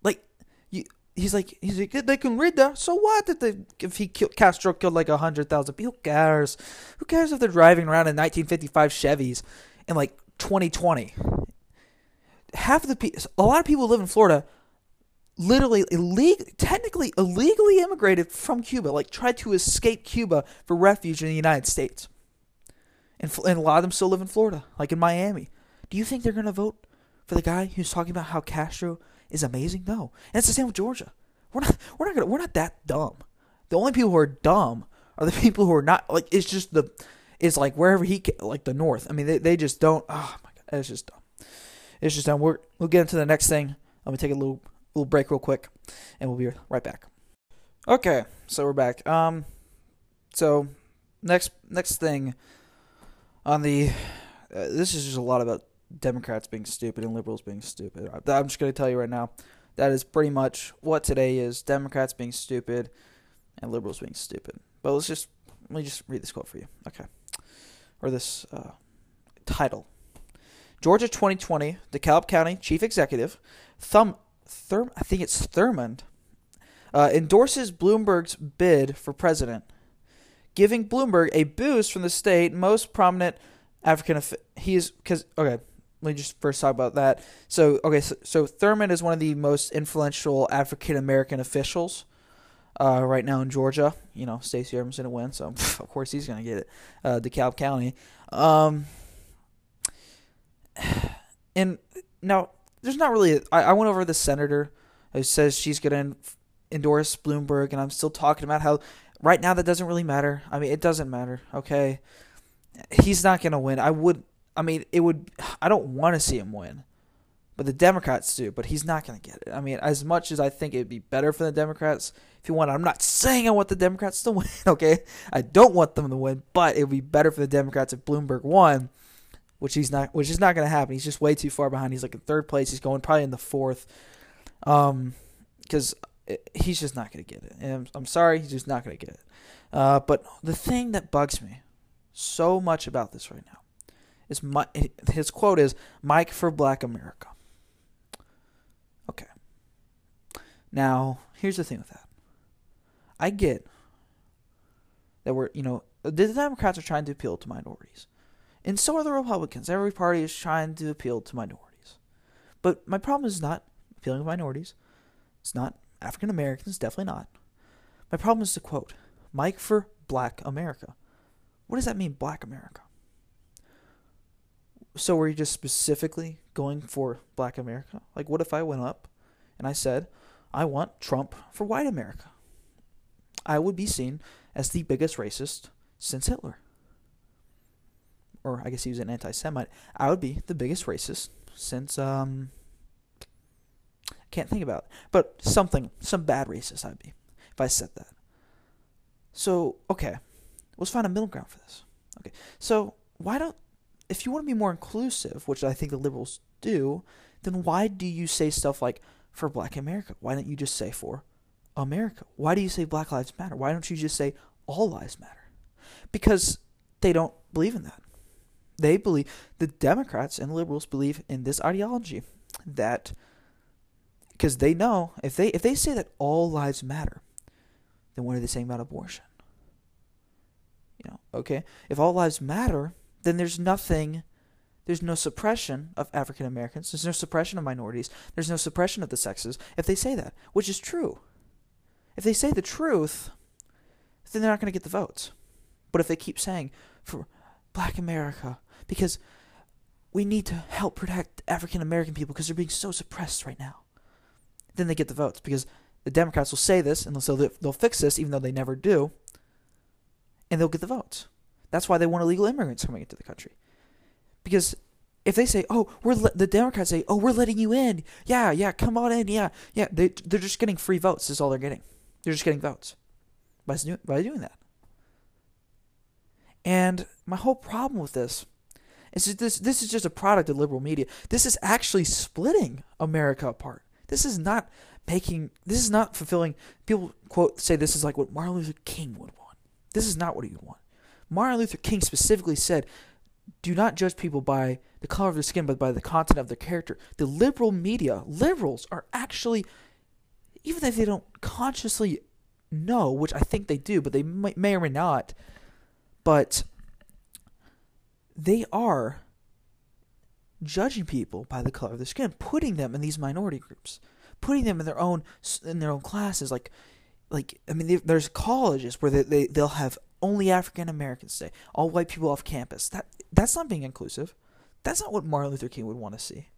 Like 0.04 0.22
you, 0.70 0.84
he's 1.14 1.34
like 1.34 1.58
he's 1.60 1.78
like 1.78 1.90
they 1.90 2.16
can 2.16 2.38
read 2.38 2.56
that. 2.56 2.78
So 2.78 2.94
what 2.94 3.28
if 3.28 3.40
they 3.40 3.56
if 3.80 3.96
he 3.96 4.08
killed 4.08 4.36
Castro 4.36 4.72
killed 4.72 4.94
like 4.94 5.08
hundred 5.08 5.48
thousand 5.48 5.74
people? 5.74 5.92
Who 5.92 5.98
cares? 6.02 6.56
Who 6.98 7.04
cares 7.04 7.32
if 7.32 7.40
they're 7.40 7.48
driving 7.48 7.88
around 7.88 8.08
in 8.08 8.16
1955 8.16 8.90
Chevys 8.90 9.42
in 9.88 9.96
like 9.96 10.16
2020? 10.38 11.14
Half 12.54 12.82
of 12.84 12.88
the 12.88 12.96
people, 12.96 13.22
a 13.38 13.42
lot 13.42 13.60
of 13.60 13.64
people 13.64 13.88
live 13.88 14.00
in 14.00 14.06
Florida, 14.06 14.44
literally 15.38 15.84
illegal, 15.90 16.44
technically 16.58 17.12
illegally 17.16 17.78
immigrated 17.80 18.30
from 18.30 18.62
Cuba, 18.62 18.88
like 18.88 19.10
tried 19.10 19.38
to 19.38 19.52
escape 19.52 20.04
Cuba 20.04 20.44
for 20.66 20.76
refuge 20.76 21.22
in 21.22 21.28
the 21.28 21.34
United 21.34 21.66
States, 21.66 22.08
and 23.18 23.34
and 23.46 23.58
a 23.58 23.62
lot 23.62 23.78
of 23.78 23.82
them 23.82 23.92
still 23.92 24.08
live 24.08 24.20
in 24.20 24.26
Florida, 24.26 24.64
like 24.78 24.92
in 24.92 24.98
Miami. 24.98 25.50
Do 25.88 25.96
you 25.96 26.04
think 26.04 26.22
they're 26.22 26.32
gonna 26.32 26.52
vote 26.52 26.86
for 27.26 27.34
the 27.34 27.42
guy 27.42 27.66
who's 27.66 27.90
talking 27.90 28.10
about 28.10 28.26
how 28.26 28.40
Castro 28.40 28.98
is 29.32 29.42
amazing? 29.42 29.84
No. 29.86 30.12
And 30.32 30.38
it's 30.38 30.46
the 30.46 30.52
same 30.52 30.66
with 30.66 30.76
Georgia. 30.76 31.12
We're 31.52 31.62
not 31.62 31.76
we're 31.98 32.06
not 32.06 32.14
gonna 32.14 32.26
we're 32.26 32.38
not 32.38 32.54
that 32.54 32.86
dumb. 32.86 33.16
The 33.68 33.78
only 33.78 33.92
people 33.92 34.10
who 34.10 34.16
are 34.16 34.26
dumb 34.26 34.84
are 35.18 35.26
the 35.26 35.32
people 35.40 35.66
who 35.66 35.74
are 35.74 35.82
not 35.82 36.08
like 36.08 36.28
it's 36.30 36.48
just 36.48 36.72
the 36.72 36.90
it's 37.40 37.56
like 37.56 37.74
wherever 37.74 38.04
he 38.04 38.22
like 38.40 38.64
the 38.64 38.74
north. 38.74 39.06
I 39.10 39.12
mean 39.12 39.26
they, 39.26 39.38
they 39.38 39.56
just 39.56 39.80
don't 39.80 40.04
oh 40.08 40.36
my 40.44 40.50
god, 40.54 40.78
it's 40.78 40.88
just 40.88 41.06
dumb. 41.06 41.20
It's 42.00 42.14
just 42.14 42.26
dumb. 42.26 42.40
We're, 42.40 42.58
we'll 42.78 42.88
get 42.88 43.02
into 43.02 43.16
the 43.16 43.26
next 43.26 43.48
thing. 43.48 43.76
Let 44.04 44.12
me 44.12 44.18
take 44.18 44.32
a 44.32 44.34
little 44.34 44.60
little 44.94 45.06
break 45.06 45.30
real 45.30 45.40
quick 45.40 45.68
and 46.20 46.30
we'll 46.30 46.38
be 46.38 46.56
right 46.68 46.82
back. 46.82 47.06
Okay, 47.88 48.24
so 48.46 48.64
we're 48.64 48.72
back. 48.72 49.06
Um 49.06 49.44
so 50.34 50.68
next 51.22 51.50
next 51.68 51.96
thing 51.96 52.34
on 53.44 53.62
the 53.62 53.90
uh, 54.54 54.68
this 54.68 54.94
is 54.94 55.04
just 55.04 55.16
a 55.16 55.22
lot 55.22 55.40
about 55.40 55.62
Democrats 56.00 56.46
being 56.46 56.64
stupid 56.64 57.04
and 57.04 57.14
liberals 57.14 57.42
being 57.42 57.60
stupid. 57.60 58.08
I'm 58.26 58.46
just 58.46 58.58
going 58.58 58.72
to 58.72 58.76
tell 58.76 58.88
you 58.88 58.98
right 58.98 59.10
now 59.10 59.30
that 59.76 59.90
is 59.92 60.04
pretty 60.04 60.30
much 60.30 60.72
what 60.80 61.04
today 61.04 61.38
is 61.38 61.62
Democrats 61.62 62.12
being 62.12 62.32
stupid 62.32 62.90
and 63.60 63.72
liberals 63.72 64.00
being 64.00 64.14
stupid. 64.14 64.56
But 64.82 64.92
let's 64.92 65.06
just 65.06 65.28
let 65.68 65.78
me 65.78 65.84
just 65.84 66.02
read 66.08 66.22
this 66.22 66.32
quote 66.32 66.48
for 66.48 66.58
you. 66.58 66.66
Okay. 66.86 67.04
Or 68.00 68.10
this 68.10 68.44
uh, 68.52 68.72
title. 69.46 69.86
Georgia 70.80 71.08
2020, 71.08 71.78
DeKalb 71.92 72.26
County 72.26 72.56
Chief 72.56 72.82
Executive, 72.82 73.38
Thumb, 73.78 74.16
I 74.96 75.04
think 75.04 75.22
it's 75.22 75.46
Thurmond, 75.46 76.00
uh, 76.92 77.08
endorses 77.14 77.70
Bloomberg's 77.70 78.34
bid 78.34 78.96
for 78.96 79.12
president, 79.12 79.64
giving 80.56 80.88
Bloomberg 80.88 81.28
a 81.32 81.44
boost 81.44 81.92
from 81.92 82.02
the 82.02 82.10
state 82.10 82.52
most 82.52 82.92
prominent 82.92 83.36
African. 83.84 84.20
He 84.56 84.74
is 84.74 84.90
because 84.90 85.24
okay, 85.38 85.62
let 86.02 86.10
me 86.10 86.14
just 86.14 86.38
first 86.40 86.60
talk 86.60 86.72
about 86.72 86.96
that. 86.96 87.24
So, 87.48 87.78
okay, 87.84 88.00
so, 88.00 88.16
so 88.24 88.46
Thurmond 88.46 88.90
is 88.90 89.02
one 89.02 89.12
of 89.12 89.20
the 89.20 89.34
most 89.34 89.70
influential 89.70 90.48
African 90.50 90.96
American 90.96 91.40
officials 91.40 92.04
uh, 92.80 93.04
right 93.04 93.24
now 93.24 93.40
in 93.40 93.50
Georgia. 93.50 93.94
You 94.12 94.26
know, 94.26 94.40
Stacey 94.42 94.76
Abrams 94.76 94.96
didn't 94.96 95.12
win, 95.12 95.32
so 95.32 95.46
of 95.46 95.88
course 95.88 96.10
he's 96.10 96.26
going 96.26 96.38
to 96.38 96.44
get 96.44 96.58
it. 96.58 96.68
Uh, 97.04 97.20
DeKalb 97.20 97.56
County. 97.56 97.94
Um, 98.30 98.86
and 101.54 101.78
now, 102.20 102.50
there's 102.82 102.96
not 102.96 103.12
really. 103.12 103.36
A, 103.36 103.40
I, 103.52 103.62
I 103.62 103.72
went 103.74 103.88
over 103.88 104.04
the 104.04 104.14
senator 104.14 104.72
who 105.12 105.22
says 105.22 105.56
she's 105.56 105.78
going 105.78 105.92
to 105.92 106.16
endorse 106.72 107.14
Bloomberg, 107.14 107.72
and 107.72 107.80
I'm 107.80 107.90
still 107.90 108.10
talking 108.10 108.44
about 108.44 108.62
how 108.62 108.80
right 109.22 109.40
now 109.40 109.54
that 109.54 109.64
doesn't 109.64 109.86
really 109.86 110.02
matter. 110.04 110.42
I 110.50 110.58
mean, 110.58 110.72
it 110.72 110.80
doesn't 110.80 111.08
matter, 111.08 111.42
okay? 111.54 112.00
He's 112.90 113.22
not 113.22 113.40
going 113.40 113.52
to 113.52 113.58
win. 113.58 113.78
I 113.78 113.90
would 113.90 114.24
I 114.56 114.62
mean, 114.62 114.84
it 114.92 115.00
would. 115.00 115.30
I 115.60 115.68
don't 115.68 115.86
want 115.86 116.14
to 116.14 116.20
see 116.20 116.38
him 116.38 116.52
win, 116.52 116.84
but 117.56 117.66
the 117.66 117.72
Democrats 117.72 118.34
do. 118.36 118.50
But 118.50 118.66
he's 118.66 118.84
not 118.84 119.06
going 119.06 119.18
to 119.18 119.30
get 119.30 119.42
it. 119.46 119.52
I 119.52 119.60
mean, 119.60 119.78
as 119.80 120.04
much 120.04 120.30
as 120.32 120.40
I 120.40 120.50
think 120.50 120.74
it'd 120.74 120.88
be 120.88 120.98
better 120.98 121.32
for 121.32 121.44
the 121.44 121.52
Democrats 121.52 122.12
if 122.42 122.48
you 122.48 122.54
want, 122.54 122.70
I'm 122.70 122.82
not 122.82 123.02
saying 123.02 123.46
I 123.46 123.52
want 123.52 123.68
the 123.68 123.76
Democrats 123.76 124.22
to 124.24 124.30
win. 124.32 124.46
Okay, 124.66 124.98
I 125.32 125.42
don't 125.42 125.74
want 125.74 125.94
them 125.94 126.10
to 126.10 126.16
win, 126.16 126.42
but 126.52 126.76
it 126.76 126.80
would 126.80 126.90
be 126.90 127.00
better 127.00 127.30
for 127.30 127.40
the 127.40 127.46
Democrats 127.46 127.92
if 127.92 128.04
Bloomberg 128.04 128.42
won, 128.42 128.90
which 129.58 129.74
he's 129.74 129.90
not. 129.90 130.14
Which 130.14 130.30
is 130.30 130.40
not 130.40 130.54
going 130.54 130.66
to 130.66 130.70
happen. 130.70 130.92
He's 130.92 131.04
just 131.04 131.20
way 131.20 131.34
too 131.34 131.50
far 131.50 131.70
behind. 131.70 131.92
He's 131.92 132.02
like 132.02 132.14
in 132.14 132.20
third 132.20 132.48
place. 132.48 132.70
He's 132.70 132.80
going 132.80 133.00
probably 133.00 133.24
in 133.24 133.30
the 133.30 133.38
fourth, 133.38 133.86
um, 134.66 135.14
because 135.62 135.94
he's 136.54 136.80
just 136.80 136.96
not 136.96 137.10
going 137.10 137.24
to 137.24 137.34
get 137.34 137.44
it. 137.44 137.56
And 137.60 137.72
I'm, 137.72 137.86
I'm 137.94 138.06
sorry, 138.06 138.38
he's 138.40 138.50
just 138.50 138.66
not 138.66 138.84
going 138.84 138.96
to 138.96 139.06
get 139.06 139.14
it. 139.14 139.22
Uh, 139.72 140.00
but 140.00 140.24
the 140.42 140.54
thing 140.54 140.92
that 140.92 141.10
bugs 141.10 141.40
me 141.40 141.60
so 142.12 142.60
much 142.60 142.86
about 142.86 143.12
this 143.12 143.30
right 143.30 143.42
now 143.46 143.61
is 144.32 144.42
my, 144.42 144.66
his 145.12 145.30
quote 145.30 145.60
is 145.60 145.74
Mike 146.02 146.32
for 146.32 146.50
Black 146.50 146.82
America. 146.82 147.28
Okay. 149.08 149.26
Now, 150.72 151.20
here's 151.36 151.56
the 151.56 151.64
thing 151.64 151.78
with 151.78 151.90
that. 151.90 152.08
I 153.20 153.30
get 153.30 153.66
that 155.24 155.34
we're, 155.34 155.50
you 155.54 155.62
know, 155.62 155.84
the 156.02 156.10
Democrats 156.10 156.78
are 156.78 156.82
trying 156.82 157.04
to 157.04 157.12
appeal 157.12 157.36
to 157.36 157.48
minorities. 157.48 158.08
And 158.64 158.78
so 158.78 158.96
are 158.96 159.04
the 159.04 159.12
Republicans. 159.12 159.68
Every 159.68 159.92
party 159.92 160.22
is 160.22 160.34
trying 160.34 160.74
to 160.76 160.90
appeal 160.90 161.20
to 161.20 161.36
minorities. 161.36 161.98
But 162.62 162.86
my 162.88 162.98
problem 162.98 163.26
is 163.26 163.40
not 163.40 163.64
appealing 163.98 164.20
to 164.20 164.26
minorities. 164.26 164.74
It's 165.40 165.54
not 165.54 165.78
African 166.00 166.30
Americans, 166.30 166.78
definitely 166.78 167.12
not. 167.12 167.28
My 168.10 168.18
problem 168.18 168.42
is 168.42 168.54
to 168.54 168.60
quote 168.60 168.94
Mike 169.32 169.58
for 169.58 169.88
Black 170.08 170.42
America. 170.44 170.94
What 171.66 171.76
does 171.76 171.86
that 171.86 171.96
mean, 171.96 172.12
Black 172.12 172.44
America? 172.44 172.82
So 174.94 175.16
were 175.16 175.28
you 175.28 175.34
just 175.34 175.52
specifically 175.52 176.40
going 176.54 176.80
for 176.82 177.20
black 177.36 177.58
America? 177.58 178.02
Like 178.14 178.28
what 178.28 178.40
if 178.40 178.52
I 178.52 178.62
went 178.62 178.82
up 178.82 179.08
and 179.58 179.66
I 179.66 179.72
said, 179.72 180.06
I 180.52 180.64
want 180.64 181.00
Trump 181.00 181.34
for 181.50 181.64
white 181.64 181.86
America? 181.86 182.30
I 183.46 183.58
would 183.58 183.74
be 183.74 183.86
seen 183.86 184.20
as 184.54 184.70
the 184.70 184.82
biggest 184.82 185.16
racist 185.16 185.70
since 185.98 186.26
Hitler. 186.26 186.58
Or 188.44 188.62
I 188.64 188.70
guess 188.70 188.84
he 188.84 188.90
was 188.90 188.98
an 188.98 189.08
anti 189.08 189.30
Semite. 189.30 189.68
I 189.96 190.10
would 190.10 190.20
be 190.20 190.42
the 190.46 190.54
biggest 190.54 190.86
racist 190.86 191.30
since 191.54 191.98
um 191.98 192.50
can't 194.32 194.48
think 194.48 194.62
about 194.62 194.84
it. 194.84 194.90
But 195.12 195.36
something 195.40 195.90
some 196.00 196.24
bad 196.24 196.48
racist 196.48 196.84
I'd 196.84 196.98
be 196.98 197.12
if 197.52 197.60
I 197.60 197.68
said 197.68 197.90
that. 197.94 198.08
So, 199.32 199.76
okay. 199.88 200.16
Let's 200.78 200.90
find 200.90 201.06
a 201.06 201.10
middle 201.10 201.26
ground 201.26 201.48
for 201.48 201.58
this. 201.58 201.84
Okay. 202.18 202.32
So 202.58 202.94
why 203.18 203.38
don't 203.38 203.56
if 204.12 204.26
you 204.26 204.30
want 204.30 204.44
to 204.44 204.46
be 204.46 204.58
more 204.58 204.70
inclusive, 204.70 205.48
which 205.48 205.64
I 205.64 205.72
think 205.72 205.90
the 205.90 205.96
liberals 205.96 206.40
do, 206.60 207.02
then 207.42 207.62
why 207.62 207.88
do 207.88 208.06
you 208.06 208.26
say 208.26 208.50
stuff 208.50 208.82
like 208.82 209.00
for 209.32 209.48
Black 209.48 209.74
America? 209.74 210.14
Why 210.20 210.34
don't 210.34 210.46
you 210.46 210.54
just 210.54 210.76
say 210.76 210.90
for 210.90 211.24
America? 211.76 212.26
Why 212.36 212.54
do 212.54 212.60
you 212.60 212.68
say 212.68 212.84
Black 212.84 213.10
Lives 213.10 213.32
Matter? 213.38 213.56
Why 213.56 213.72
don't 213.72 213.88
you 213.88 213.96
just 213.96 214.14
say 214.14 214.34
all 214.66 214.90
lives 214.90 215.18
matter? 215.18 215.48
Because 216.12 216.58
they 217.00 217.14
don't 217.14 217.32
believe 217.54 217.74
in 217.74 217.84
that. 217.84 218.02
They 218.78 218.98
believe 218.98 219.26
the 219.58 219.66
Democrats 219.66 220.38
and 220.38 220.54
liberals 220.54 220.84
believe 220.84 221.22
in 221.26 221.44
this 221.44 221.60
ideology 221.62 222.22
that 222.66 223.12
because 224.32 224.58
they 224.58 224.74
know 224.74 225.12
if 225.24 225.36
they 225.36 225.48
if 225.48 225.62
they 225.62 225.74
say 225.74 225.94
that 225.94 226.08
all 226.18 226.50
lives 226.50 226.82
matter, 226.82 227.22
then 228.14 228.24
what 228.24 228.36
are 228.36 228.40
they 228.40 228.46
saying 228.46 228.66
about 228.66 228.80
abortion? 228.80 229.24
You 230.98 231.12
know, 231.12 231.20
okay, 231.40 231.64
if 231.88 231.98
all 231.98 232.12
lives 232.12 232.40
matter, 232.40 232.92
then 233.22 233.36
there's 233.36 233.58
nothing 233.58 234.22
there's 234.84 235.02
no 235.02 235.14
suppression 235.14 235.90
of 235.96 236.08
African 236.12 236.44
Americans. 236.44 236.90
There's 236.90 237.06
no 237.06 237.12
suppression 237.12 237.56
of 237.56 237.64
minorities. 237.64 238.10
There's 238.34 238.50
no 238.50 238.56
suppression 238.56 239.02
of 239.02 239.10
the 239.10 239.16
sexes 239.16 239.58
if 239.76 239.86
they 239.86 239.94
say 239.94 240.14
that, 240.16 240.34
which 240.52 240.68
is 240.68 240.78
true. 240.78 241.20
If 242.16 242.24
they 242.24 242.32
say 242.32 242.50
the 242.50 242.62
truth, 242.62 243.30
then 244.32 244.42
they're 244.42 244.50
not 244.50 244.60
going 244.60 244.72
to 244.72 244.76
get 244.76 244.82
the 244.82 244.88
votes. 244.88 245.30
But 245.92 246.00
if 246.00 246.08
they 246.08 246.16
keep 246.16 246.38
saying 246.38 246.72
for 247.04 247.26
black 247.72 247.96
America, 247.96 248.58
because 248.86 249.18
we 250.12 250.24
need 250.24 250.46
to 250.46 250.54
help 250.54 250.96
protect 250.96 251.42
African 251.48 251.80
American 251.80 252.14
people 252.14 252.34
because 252.34 252.48
they're 252.48 252.54
being 252.54 252.68
so 252.68 252.90
suppressed 252.90 253.46
right 253.46 253.58
now. 253.58 253.76
Then 254.74 254.86
they 254.86 254.94
get 254.94 255.08
the 255.08 255.14
votes 255.14 255.40
because 255.40 255.66
the 256.04 256.10
Democrats 256.10 256.50
will 256.50 256.58
say 256.58 256.80
this 256.80 257.06
and 257.06 257.14
they'll, 257.14 257.20
so 257.20 257.36
they'll 257.36 257.72
fix 257.72 258.00
this 258.00 258.18
even 258.18 258.30
though 258.30 258.38
they 258.38 258.52
never 258.52 258.74
do, 258.74 259.12
and 260.50 260.60
they'll 260.60 260.68
get 260.68 260.80
the 260.80 260.86
votes. 260.86 261.28
That's 261.72 261.88
why 261.88 261.98
they 261.98 262.06
want 262.06 262.22
illegal 262.22 262.46
immigrants 262.46 262.84
coming 262.84 263.02
into 263.02 263.16
the 263.16 263.24
country. 263.24 263.52
Because 264.44 264.76
if 265.24 265.34
they 265.34 265.46
say, 265.46 265.64
"Oh, 265.70 265.88
we're 266.04 266.14
the 266.14 266.46
Democrats 266.46 266.90
say, 266.90 267.02
"Oh, 267.08 267.16
we're 267.16 267.32
letting 267.32 267.58
you 267.58 267.72
in." 267.72 268.04
Yeah, 268.26 268.52
yeah, 268.52 268.70
come 268.70 268.96
on 268.96 269.10
in. 269.10 269.26
Yeah. 269.26 269.48
Yeah, 269.72 269.88
they 269.90 270.08
they're 270.08 270.38
just 270.38 270.60
getting 270.60 270.76
free 270.76 270.98
votes 270.98 271.30
is 271.30 271.40
all 271.40 271.50
they're 271.50 271.58
getting. 271.58 271.82
They're 272.22 272.34
just 272.34 272.44
getting 272.44 272.60
votes 272.60 272.94
by 273.66 273.76
by 274.04 274.22
doing 274.22 274.40
that. 274.40 274.58
And 276.64 277.06
my 277.26 277.36
whole 277.36 277.54
problem 277.56 278.00
with 278.00 278.12
this 278.12 278.46
is 279.12 279.24
this 279.36 279.58
this 279.58 279.82
is 279.82 279.90
just 279.90 280.04
a 280.04 280.10
product 280.10 280.50
of 280.50 280.58
liberal 280.58 280.80
media. 280.80 281.06
This 281.30 281.46
is 281.46 281.58
actually 281.62 282.04
splitting 282.04 282.84
America 283.00 283.48
apart. 283.48 283.82
This 284.08 284.24
is 284.24 284.38
not 284.38 284.68
making 285.08 285.50
this 285.64 285.78
is 285.78 285.90
not 285.90 286.16
fulfilling 286.16 286.54
people 286.86 287.14
quote 287.28 287.58
say 287.58 287.76
this 287.76 287.96
is 287.96 288.04
like 288.04 288.18
what 288.18 288.32
Martin 288.32 288.54
Luther 288.54 288.74
King 288.84 289.14
would 289.18 289.30
want. 289.38 289.56
This 289.94 290.06
is 290.06 290.16
not 290.16 290.36
what 290.36 290.44
he 290.44 290.50
would 290.50 290.62
want. 290.62 290.78
Martin 291.32 291.58
Luther 291.58 291.78
King 291.78 292.02
specifically 292.02 292.56
said, 292.56 292.86
do 293.62 293.74
not 293.74 293.96
judge 293.96 294.16
people 294.16 294.40
by 294.40 294.80
the 295.00 295.06
color 295.06 295.30
of 295.30 295.34
their 295.34 295.42
skin, 295.42 295.66
but 295.66 295.78
by 295.78 295.90
the 295.90 296.00
content 296.00 296.38
of 296.38 296.48
their 296.48 296.56
character. 296.56 296.98
The 297.16 297.26
liberal 297.26 297.72
media, 297.72 298.22
liberals, 298.26 298.86
are 298.92 299.06
actually, 299.12 299.64
even 300.62 300.84
if 300.84 300.96
they 300.96 301.04
don't 301.04 301.24
consciously 301.40 302.20
know, 302.70 303.10
which 303.10 303.32
I 303.32 303.40
think 303.40 303.66
they 303.66 303.78
do, 303.78 304.00
but 304.02 304.12
they 304.12 304.22
may, 304.22 304.52
may 304.56 304.76
or 304.76 304.80
may 304.80 304.90
not, 304.90 305.32
but 306.22 306.64
they 308.36 308.64
are 308.72 309.22
judging 310.62 311.04
people 311.04 311.46
by 311.48 311.62
the 311.62 311.70
color 311.70 311.92
of 311.92 311.98
their 311.98 312.06
skin, 312.06 312.34
putting 312.38 312.76
them 312.76 312.94
in 312.94 313.00
these 313.00 313.18
minority 313.18 313.58
groups, 313.58 314.00
putting 314.40 314.64
them 314.64 314.80
in 314.80 314.86
their 314.86 315.00
own 315.00 315.22
in 315.64 315.78
their 315.78 315.90
own 315.90 316.00
classes. 316.00 316.50
Like, 316.50 316.70
like 317.30 317.60
I 317.68 317.72
mean, 317.72 318.00
there's 318.04 318.28
colleges 318.28 319.00
where 319.00 319.10
they, 319.10 319.22
they 319.22 319.46
they'll 319.46 319.68
have 319.68 319.98
only 320.22 320.50
African 320.50 320.88
Americans 320.88 321.34
stay, 321.34 321.50
all 321.74 321.90
white 321.90 322.08
people 322.08 322.30
off 322.30 322.44
campus. 322.44 322.88
That 322.88 323.06
that's 323.32 323.56
not 323.56 323.68
being 323.68 323.82
inclusive. 323.82 324.34
That's 324.84 325.00
not 325.00 325.12
what 325.12 325.24
Martin 325.24 325.50
Luther 325.50 325.68
King 325.68 325.86
would 325.86 325.96
want 325.96 326.14
to 326.14 326.20
see. 326.20 326.48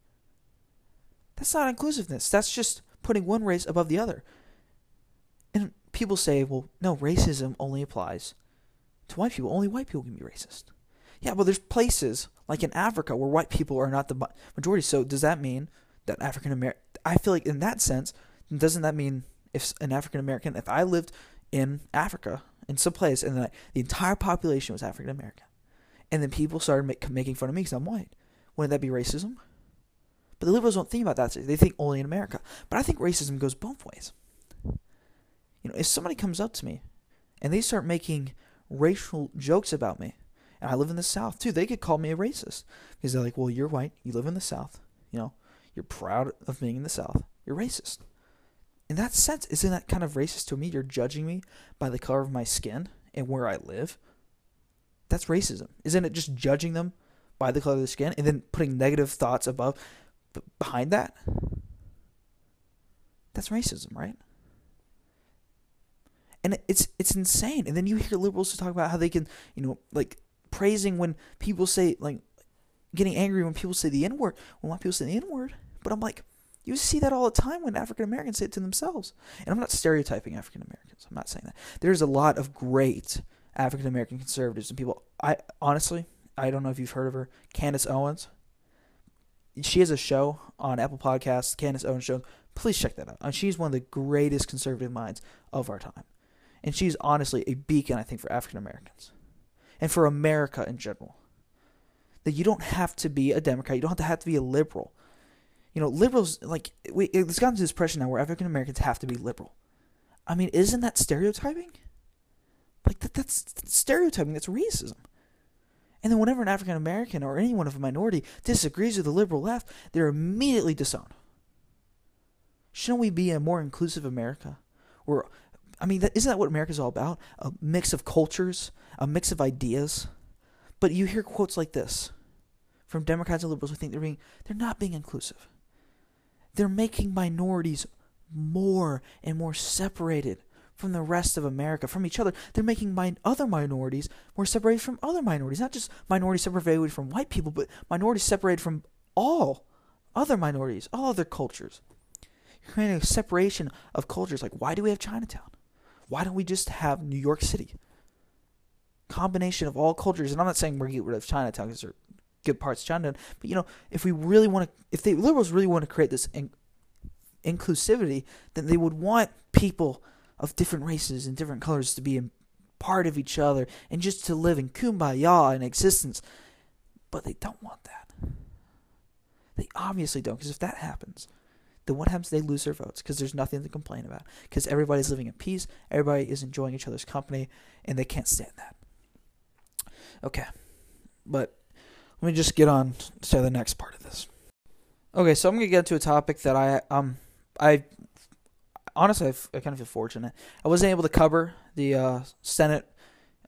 That's 1.37 1.55
not 1.55 1.69
inclusiveness. 1.69 2.29
That's 2.29 2.53
just 2.53 2.83
putting 3.03 3.27
one 3.27 3.45
race 3.45 3.67
above 3.67 3.89
the 3.89 3.99
other. 3.99 4.23
And 5.53 5.73
people 5.93 6.17
say, 6.17 6.45
well, 6.45 6.69
no, 6.81 6.97
racism 6.97 7.55
only 7.59 7.83
applies 7.83 8.35
to 9.09 9.17
white 9.17 9.33
people. 9.33 9.53
Only 9.53 9.69
white 9.69 9.87
people 9.87 10.03
can 10.03 10.15
be 10.15 10.25
racist. 10.25 10.65
Yeah, 11.21 11.35
but 11.35 11.45
there's 11.45 11.59
places 11.59 12.29
like 12.49 12.63
in 12.63 12.73
Africa 12.73 13.17
where 13.17 13.29
white 13.29 13.51
people 13.51 13.79
are 13.79 13.91
not 13.91 14.09
the 14.09 14.29
majority. 14.57 14.83
So 14.83 15.05
does 15.05 15.23
that 15.23 15.41
mean 15.41 15.69
that 16.07 16.21
African 16.21 16.53
American? 16.53 16.83
I 17.05 17.17
feel 17.17 17.33
like 17.33 17.47
in 17.47 17.61
that 17.61 17.81
sense, 17.81 18.13
doesn't 18.55 18.83
that 18.83 18.95
mean 18.95 19.25
if 19.53 19.73
an 19.81 19.93
African 19.93 20.21
American, 20.21 20.57
if 20.57 20.69
I 20.69 20.83
lived 20.83 21.13
in 21.53 21.81
Africa 21.93 22.43
in 22.69 22.77
some 22.77 22.93
place 22.93 23.23
and 23.23 23.37
the 23.37 23.51
entire 23.75 24.17
population 24.17 24.73
was 24.73 24.83
African 24.83 25.11
American, 25.11 25.47
and 26.11 26.23
then 26.23 26.31
people 26.31 26.61
started 26.61 26.87
make, 26.87 27.09
making 27.11 27.35
fun 27.35 27.49
of 27.49 27.55
me 27.55 27.63
because 27.63 27.73
I'm 27.73 27.85
white, 27.85 28.15
wouldn't 28.57 28.71
that 28.71 28.81
be 28.81 28.89
racism? 28.89 29.37
But 30.39 30.47
the 30.47 30.53
liberals 30.53 30.75
don't 30.75 30.91
think 30.91 31.03
about 31.03 31.17
that. 31.17 31.47
They 31.47 31.57
think 31.57 31.75
only 31.79 32.01
in 32.01 32.07
America. 32.07 32.41
But 32.69 32.79
I 32.79 32.83
think 32.83 32.99
racism 32.99 33.39
goes 33.39 33.55
both 33.55 33.85
ways. 33.87 34.13
You 34.65 35.71
know, 35.71 35.75
if 35.75 35.87
somebody 35.87 36.15
comes 36.15 36.41
up 36.41 36.53
to 36.55 36.67
me 36.67 36.83
and 37.41 37.53
they 37.53 37.61
start 37.61 37.87
making 37.87 38.33
racial 38.69 39.31
jokes 39.37 39.73
about 39.73 40.01
me, 40.01 40.17
and 40.61 40.71
I 40.71 40.75
live 40.75 40.91
in 40.91 40.97
the 40.97 41.03
South 41.03 41.39
too, 41.39 41.53
they 41.53 41.67
could 41.67 41.81
call 41.81 41.99
me 41.99 42.11
a 42.11 42.17
racist 42.17 42.65
because 42.97 43.13
they're 43.13 43.23
like, 43.23 43.39
"Well, 43.39 43.51
you're 43.51 43.69
white, 43.69 43.93
you 44.03 44.13
live 44.13 44.27
in 44.27 44.35
the 44.35 44.41
South, 44.41 44.81
you 45.11 45.19
know, 45.19 45.33
you're 45.75 45.83
proud 45.83 46.33
of 46.47 46.61
being 46.61 46.77
in 46.77 46.83
the 46.83 46.89
South, 46.89 47.23
you're 47.47 47.57
racist." 47.57 47.99
In 48.89 48.97
that 48.97 49.15
sense, 49.15 49.47
isn't 49.47 49.71
that 49.71 49.89
kind 49.89 50.03
of 50.03 50.13
racist 50.13 50.47
to 50.49 50.57
me? 50.57 50.67
You're 50.67 50.83
judging 50.83 51.27
me 51.27 51.43
by 51.79 51.89
the 51.89 51.99
color 51.99 52.21
of 52.21 52.31
my 52.31 52.45
skin 52.45 52.89
and 53.15 53.29
where 53.29 53.49
I 53.49 53.57
live. 53.57 53.99
That's 55.09 55.27
racism, 55.27 55.69
isn't 55.85 56.05
it? 56.05 56.13
Just 56.13 56.35
judging 56.35 56.75
them 56.75 56.93
by 57.39 57.51
the 57.51 57.61
color 57.61 57.77
of 57.77 57.81
the 57.81 57.87
skin 57.87 58.15
and 58.19 58.27
then 58.27 58.43
putting 58.53 58.77
negative 58.77 59.11
thoughts 59.11 59.47
above 59.47 59.79
behind 60.59 60.91
that. 60.91 61.15
That's 63.33 63.49
racism, 63.49 63.97
right? 63.97 64.17
and 66.45 66.59
it's 66.69 66.89
it's 66.99 67.17
insane. 67.17 67.67
And 67.67 67.77
then 67.77 67.87
you 67.87 67.97
hear 67.97 68.19
liberals 68.19 68.55
talk 68.57 68.71
about 68.71 68.91
how 68.91 68.99
they 68.99 69.09
can, 69.09 69.27
you 69.55 69.63
know, 69.63 69.79
like 69.93 70.19
praising 70.51 70.99
when 70.99 71.17
people 71.39 71.67
say 71.67 71.97
like 71.99 72.21
getting 72.95 73.17
angry 73.17 73.43
when 73.43 73.55
people 73.55 73.75
say 73.75 73.89
the 73.89 74.05
N 74.05 74.19
word. 74.19 74.37
When 74.61 74.71
white 74.71 74.81
people 74.81 74.93
say 74.93 75.07
the 75.07 75.17
N 75.17 75.25
word, 75.29 75.55
but 75.83 75.93
I'm 75.93 76.01
like, 76.01 76.23
you 76.65 76.77
see 76.77 76.99
that 77.01 77.13
all 77.13 77.25
the 77.25 77.43
time 77.43 77.63
when 77.63 77.77
African 77.77 78.05
Americans 78.05 78.39
say 78.39 78.47
it 78.47 78.53
to 78.53 78.61
themselves. 78.61 79.13
And 79.41 79.49
I'm 79.49 79.61
not 79.61 79.71
stereotyping 79.71 80.35
African 80.35 80.63
Americans. 80.63 81.07
I'm 81.09 81.15
not 81.15 81.29
saying 81.29 81.43
that. 81.45 81.57
There's 81.81 82.03
a 82.03 82.07
lot 82.07 82.39
of 82.39 82.55
great 82.55 83.21
African 83.57 83.87
American 83.87 84.19
conservatives 84.19 84.71
and 84.71 84.79
people. 84.79 85.03
I 85.23 85.37
honestly, 85.61 86.07
I 86.37 86.51
don't 86.51 86.63
know 86.63 86.71
if 86.71 86.79
you've 86.79 86.93
heard 86.93 87.07
of 87.07 87.15
her, 87.15 87.29
Candace 87.53 87.87
Owens. 87.87 88.29
She 89.63 89.81
has 89.81 89.91
a 89.91 89.97
show 89.97 90.41
on 90.59 90.81
Apple 90.81 90.99
Podcasts, 90.99 91.57
Candace 91.57 91.85
Owens 91.85 92.05
Show. 92.05 92.23
Please 92.55 92.79
check 92.79 92.97
that 92.97 93.09
out. 93.09 93.19
And 93.21 93.35
she's 93.35 93.59
one 93.59 93.67
of 93.67 93.73
the 93.73 93.81
greatest 93.81 94.49
conservative 94.49 94.91
minds 94.91 95.21
of 95.53 95.71
our 95.71 95.79
time. 95.79 96.05
And 96.65 96.75
she's 96.75 96.97
honestly 97.01 97.45
a 97.47 97.55
beacon, 97.55 97.99
I 97.99 98.03
think, 98.03 98.21
for 98.21 98.33
African 98.33 98.59
Americans 98.59 99.13
and 99.81 99.93
for 99.93 100.07
America 100.07 100.65
in 100.69 100.79
general. 100.79 101.17
That 102.25 102.33
you 102.33 102.43
don't 102.43 102.63
have 102.63 102.97
to 102.97 103.11
be 103.11 103.33
a 103.33 103.41
Democrat, 103.41 103.77
you 103.77 103.83
don't 103.83 103.91
have 103.91 103.99
to 103.99 104.05
have 104.05 104.19
to 104.21 104.27
be 104.27 104.37
a 104.37 104.43
liberal. 104.43 104.93
You 105.75 105.81
know, 105.81 105.89
liberals 105.89 106.41
like 106.41 106.71
we, 106.93 107.07
it's 107.07 107.39
gotten 107.39 107.57
to 107.57 107.63
this 107.63 107.73
pressure 107.73 107.99
now 107.99 108.09
where 108.09 108.21
African 108.21 108.47
Americans 108.47 108.79
have 108.79 108.99
to 109.01 109.07
be 109.07 109.17
liberal. 109.17 109.55
I 110.27 110.35
mean, 110.35 110.49
isn't 110.49 110.81
that 110.81 110.97
stereotyping? 110.97 111.73
Like 112.87 113.01
that, 113.01 113.15
that's, 113.15 113.43
that's 113.43 113.77
stereotyping. 113.77 114.33
That's 114.33 114.47
racism. 114.47 114.97
And 116.03 116.13
then 116.13 116.19
whenever 116.19 116.43
an 116.43 116.49
African 116.49 116.77
American 116.77 117.23
or 117.23 117.39
anyone 117.39 117.67
of 117.67 117.77
a 117.77 117.81
minority 117.81 118.25
disagrees 118.45 118.97
with 118.97 119.07
the 119.07 119.13
liberal 119.13 119.43
left, 119.43 119.69
they're 119.93 120.07
immediately 120.07 120.75
disowned. 120.75 121.15
Shouldn't 122.73 123.01
we 123.01 123.11
be 123.11 123.31
a 123.31 123.41
more 123.41 123.61
inclusive 123.61 124.05
America, 124.05 124.59
where 125.05 125.25
I 125.81 125.87
mean, 125.87 126.03
isn't 126.15 126.29
that 126.29 126.39
what 126.39 126.49
America's 126.49 126.79
all 126.79 126.89
about? 126.89 127.19
A 127.39 127.53
mix 127.61 127.93
of 127.93 128.05
cultures, 128.05 128.71
a 128.99 129.07
mix 129.07 129.33
of 129.33 129.41
ideas. 129.41 130.07
But 130.79 130.93
you 130.93 131.07
hear 131.07 131.23
quotes 131.23 131.57
like 131.57 131.73
this 131.73 132.11
from 132.87 133.05
Democrats 133.05 133.43
and 133.43 133.51
liberals 133.51 133.71
who 133.71 133.77
think 133.77 133.93
they're 133.93 134.01
being 134.01 134.19
they're 134.45 134.57
not 134.57 134.79
being 134.79 134.93
inclusive. 134.93 135.49
They're 136.55 136.69
making 136.69 137.15
minorities 137.15 137.87
more 138.33 139.03
and 139.23 139.39
more 139.39 139.55
separated 139.55 140.43
from 140.75 140.93
the 140.93 141.03
rest 141.03 141.37
of 141.37 141.45
America, 141.45 141.87
from 141.87 142.05
each 142.05 142.19
other. 142.19 142.33
They're 142.53 142.65
making 142.65 142.97
other 143.25 143.47
minorities 143.47 144.09
more 144.37 144.47
separated 144.47 144.83
from 144.83 144.99
other 145.03 145.23
minorities, 145.23 145.61
not 145.61 145.73
just 145.73 145.91
minorities 146.09 146.43
separated 146.43 146.93
from 146.93 147.11
white 147.11 147.29
people, 147.29 147.53
but 147.53 147.69
minorities 147.89 148.25
separated 148.25 148.61
from 148.61 148.83
all 149.15 149.65
other 150.17 150.37
minorities, 150.37 150.89
all 150.93 151.11
other 151.11 151.25
cultures. 151.25 151.81
You're 152.63 152.73
creating 152.73 152.97
a 152.97 153.05
separation 153.05 153.71
of 153.95 154.09
cultures. 154.09 154.43
Like, 154.43 154.53
why 154.53 154.75
do 154.75 154.83
we 154.83 154.91
have 154.91 154.99
Chinatown? 154.99 155.51
Why 156.09 156.25
don't 156.25 156.35
we 156.35 156.45
just 156.45 156.69
have 156.69 157.03
New 157.03 157.19
York 157.19 157.43
City? 157.43 157.75
Combination 159.09 159.69
of 159.69 159.77
all 159.77 159.95
cultures, 159.95 160.33
and 160.33 160.41
I'm 160.41 160.47
not 160.47 160.57
saying 160.57 160.79
we're 160.79 160.89
get 160.89 161.05
rid 161.05 161.17
of 161.17 161.27
Chinatown 161.27 161.69
because 161.69 161.83
there 161.83 161.91
are 161.91 161.97
good 162.45 162.61
parts 162.61 162.85
John 162.85 163.03
Chinatown, 163.03 163.21
but 163.41 163.51
you 163.51 163.57
know, 163.57 163.67
if 163.91 164.05
we 164.05 164.13
really 164.13 164.49
want 164.49 164.69
to, 164.69 164.85
if 164.93 165.03
the 165.03 165.15
liberals 165.15 165.51
really 165.51 165.67
want 165.67 165.83
to 165.83 165.93
create 165.93 166.11
this 166.11 166.29
in, 166.33 166.51
inclusivity, 167.45 168.25
then 168.55 168.67
they 168.67 168.77
would 168.77 168.95
want 168.95 169.31
people 169.53 170.03
of 170.39 170.57
different 170.57 170.85
races 170.85 171.27
and 171.27 171.37
different 171.37 171.63
colors 171.63 171.95
to 171.95 172.01
be 172.01 172.21
part 172.79 173.07
of 173.07 173.17
each 173.17 173.39
other 173.39 173.67
and 173.91 174.03
just 174.03 174.25
to 174.27 174.35
live 174.35 174.59
in 174.59 174.69
kumbaya 174.69 175.55
in 175.55 175.63
existence. 175.63 176.21
But 177.11 177.25
they 177.25 177.35
don't 177.35 177.63
want 177.63 177.85
that. 177.85 178.31
They 179.57 179.69
obviously 179.75 180.21
don't, 180.21 180.37
because 180.37 180.51
if 180.51 180.59
that 180.59 180.79
happens, 180.79 181.29
then 181.87 181.97
what 181.97 182.09
happens? 182.09 182.31
They 182.31 182.41
lose 182.41 182.65
their 182.65 182.73
votes 182.73 183.03
because 183.03 183.19
there's 183.19 183.35
nothing 183.35 183.63
to 183.63 183.69
complain 183.69 184.05
about. 184.05 184.23
Because 184.43 184.67
everybody's 184.67 185.11
living 185.11 185.27
in 185.27 185.35
peace, 185.35 185.67
everybody 185.91 186.25
is 186.25 186.43
enjoying 186.43 186.75
each 186.75 186.89
other's 186.89 187.05
company, 187.05 187.49
and 187.85 187.99
they 187.99 188.05
can't 188.05 188.27
stand 188.27 188.53
that. 188.57 188.75
Okay, 190.25 190.47
but 191.25 191.57
let 192.25 192.31
me 192.31 192.37
just 192.37 192.57
get 192.57 192.69
on 192.69 192.95
to 193.21 193.43
the 193.43 193.51
next 193.51 193.75
part 193.75 193.95
of 193.95 194.03
this. 194.03 194.29
Okay, 195.15 195.35
so 195.35 195.47
I'm 195.47 195.57
gonna 195.57 195.67
get 195.67 195.85
to 195.87 195.95
a 195.95 195.99
topic 195.99 196.41
that 196.41 196.57
I 196.57 196.81
um 196.91 197.19
I 197.61 197.85
honestly 198.97 199.29
I, 199.53 199.61
kind 199.61 199.75
of 199.75 199.77
feel 199.79 199.85
fortunate. 199.85 200.33
I 200.65 200.69
wasn't 200.69 200.91
able 200.91 201.03
to 201.03 201.11
cover 201.11 201.53
the 201.75 201.95
uh, 201.95 202.21
Senate 202.41 202.87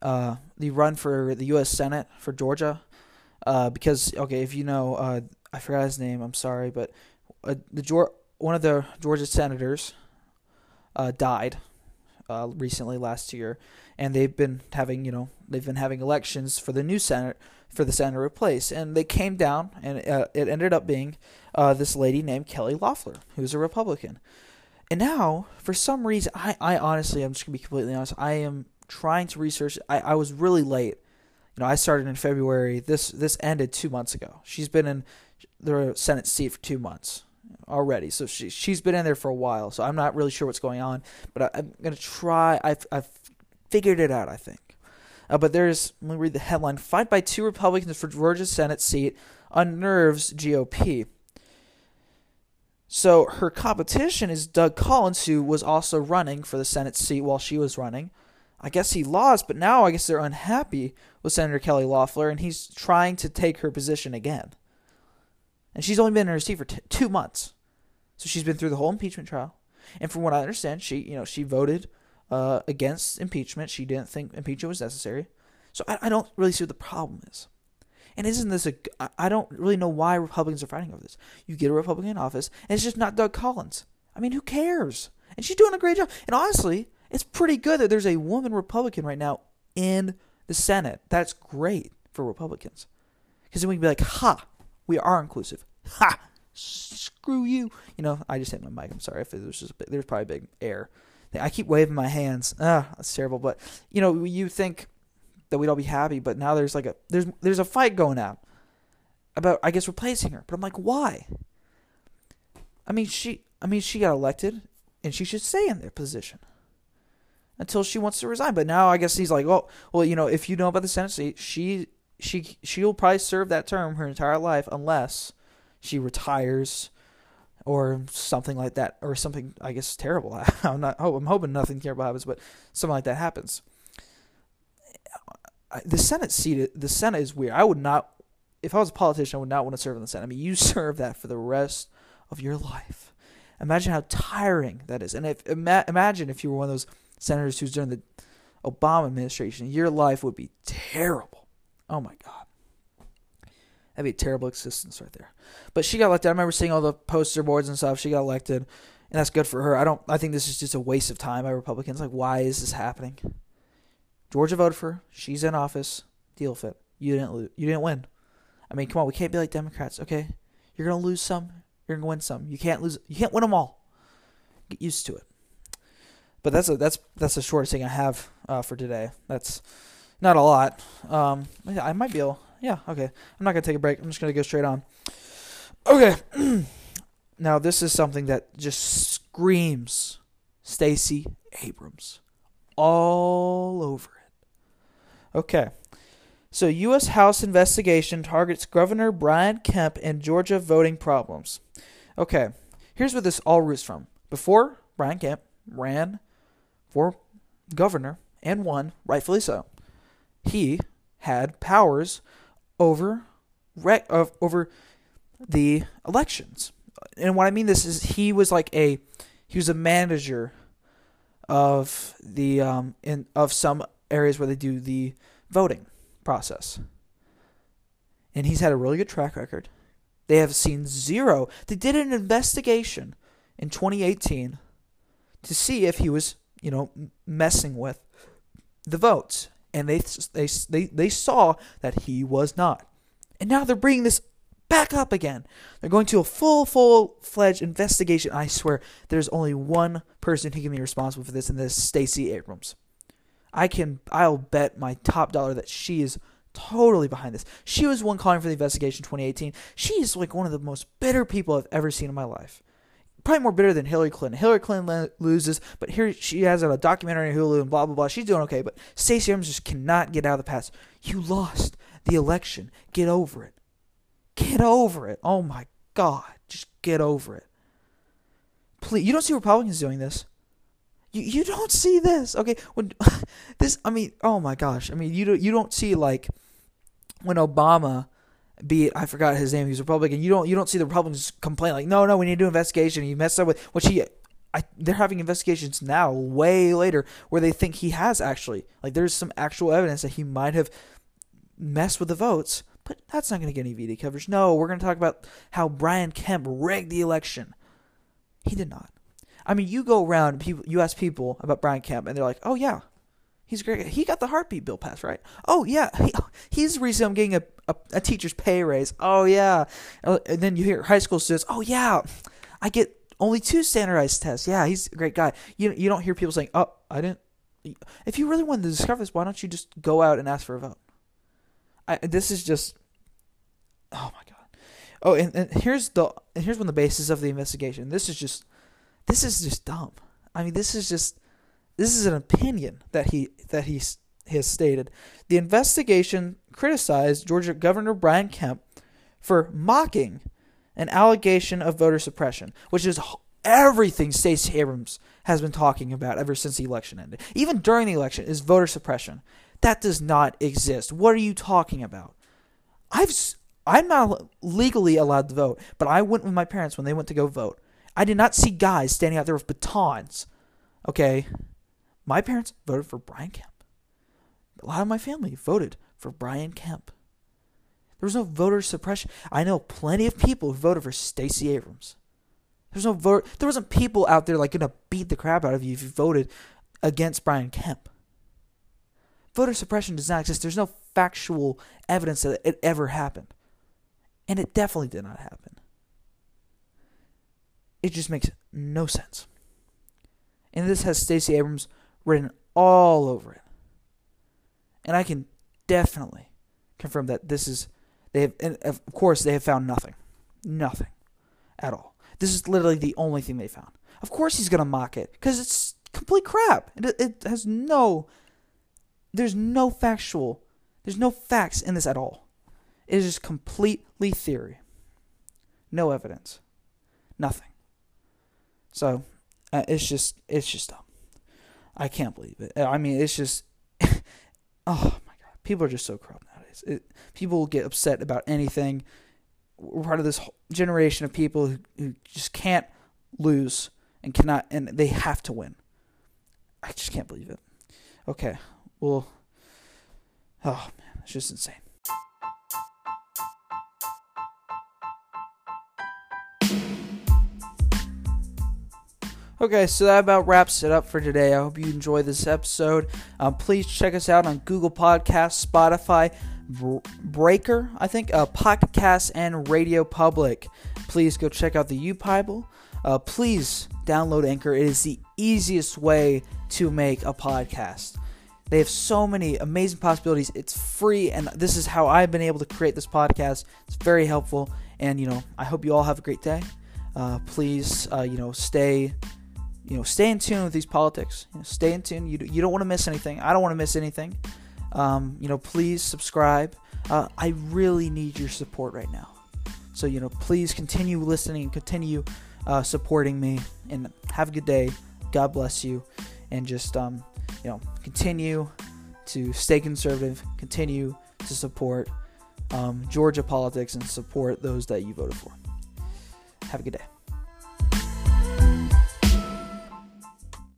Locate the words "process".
226.24-226.78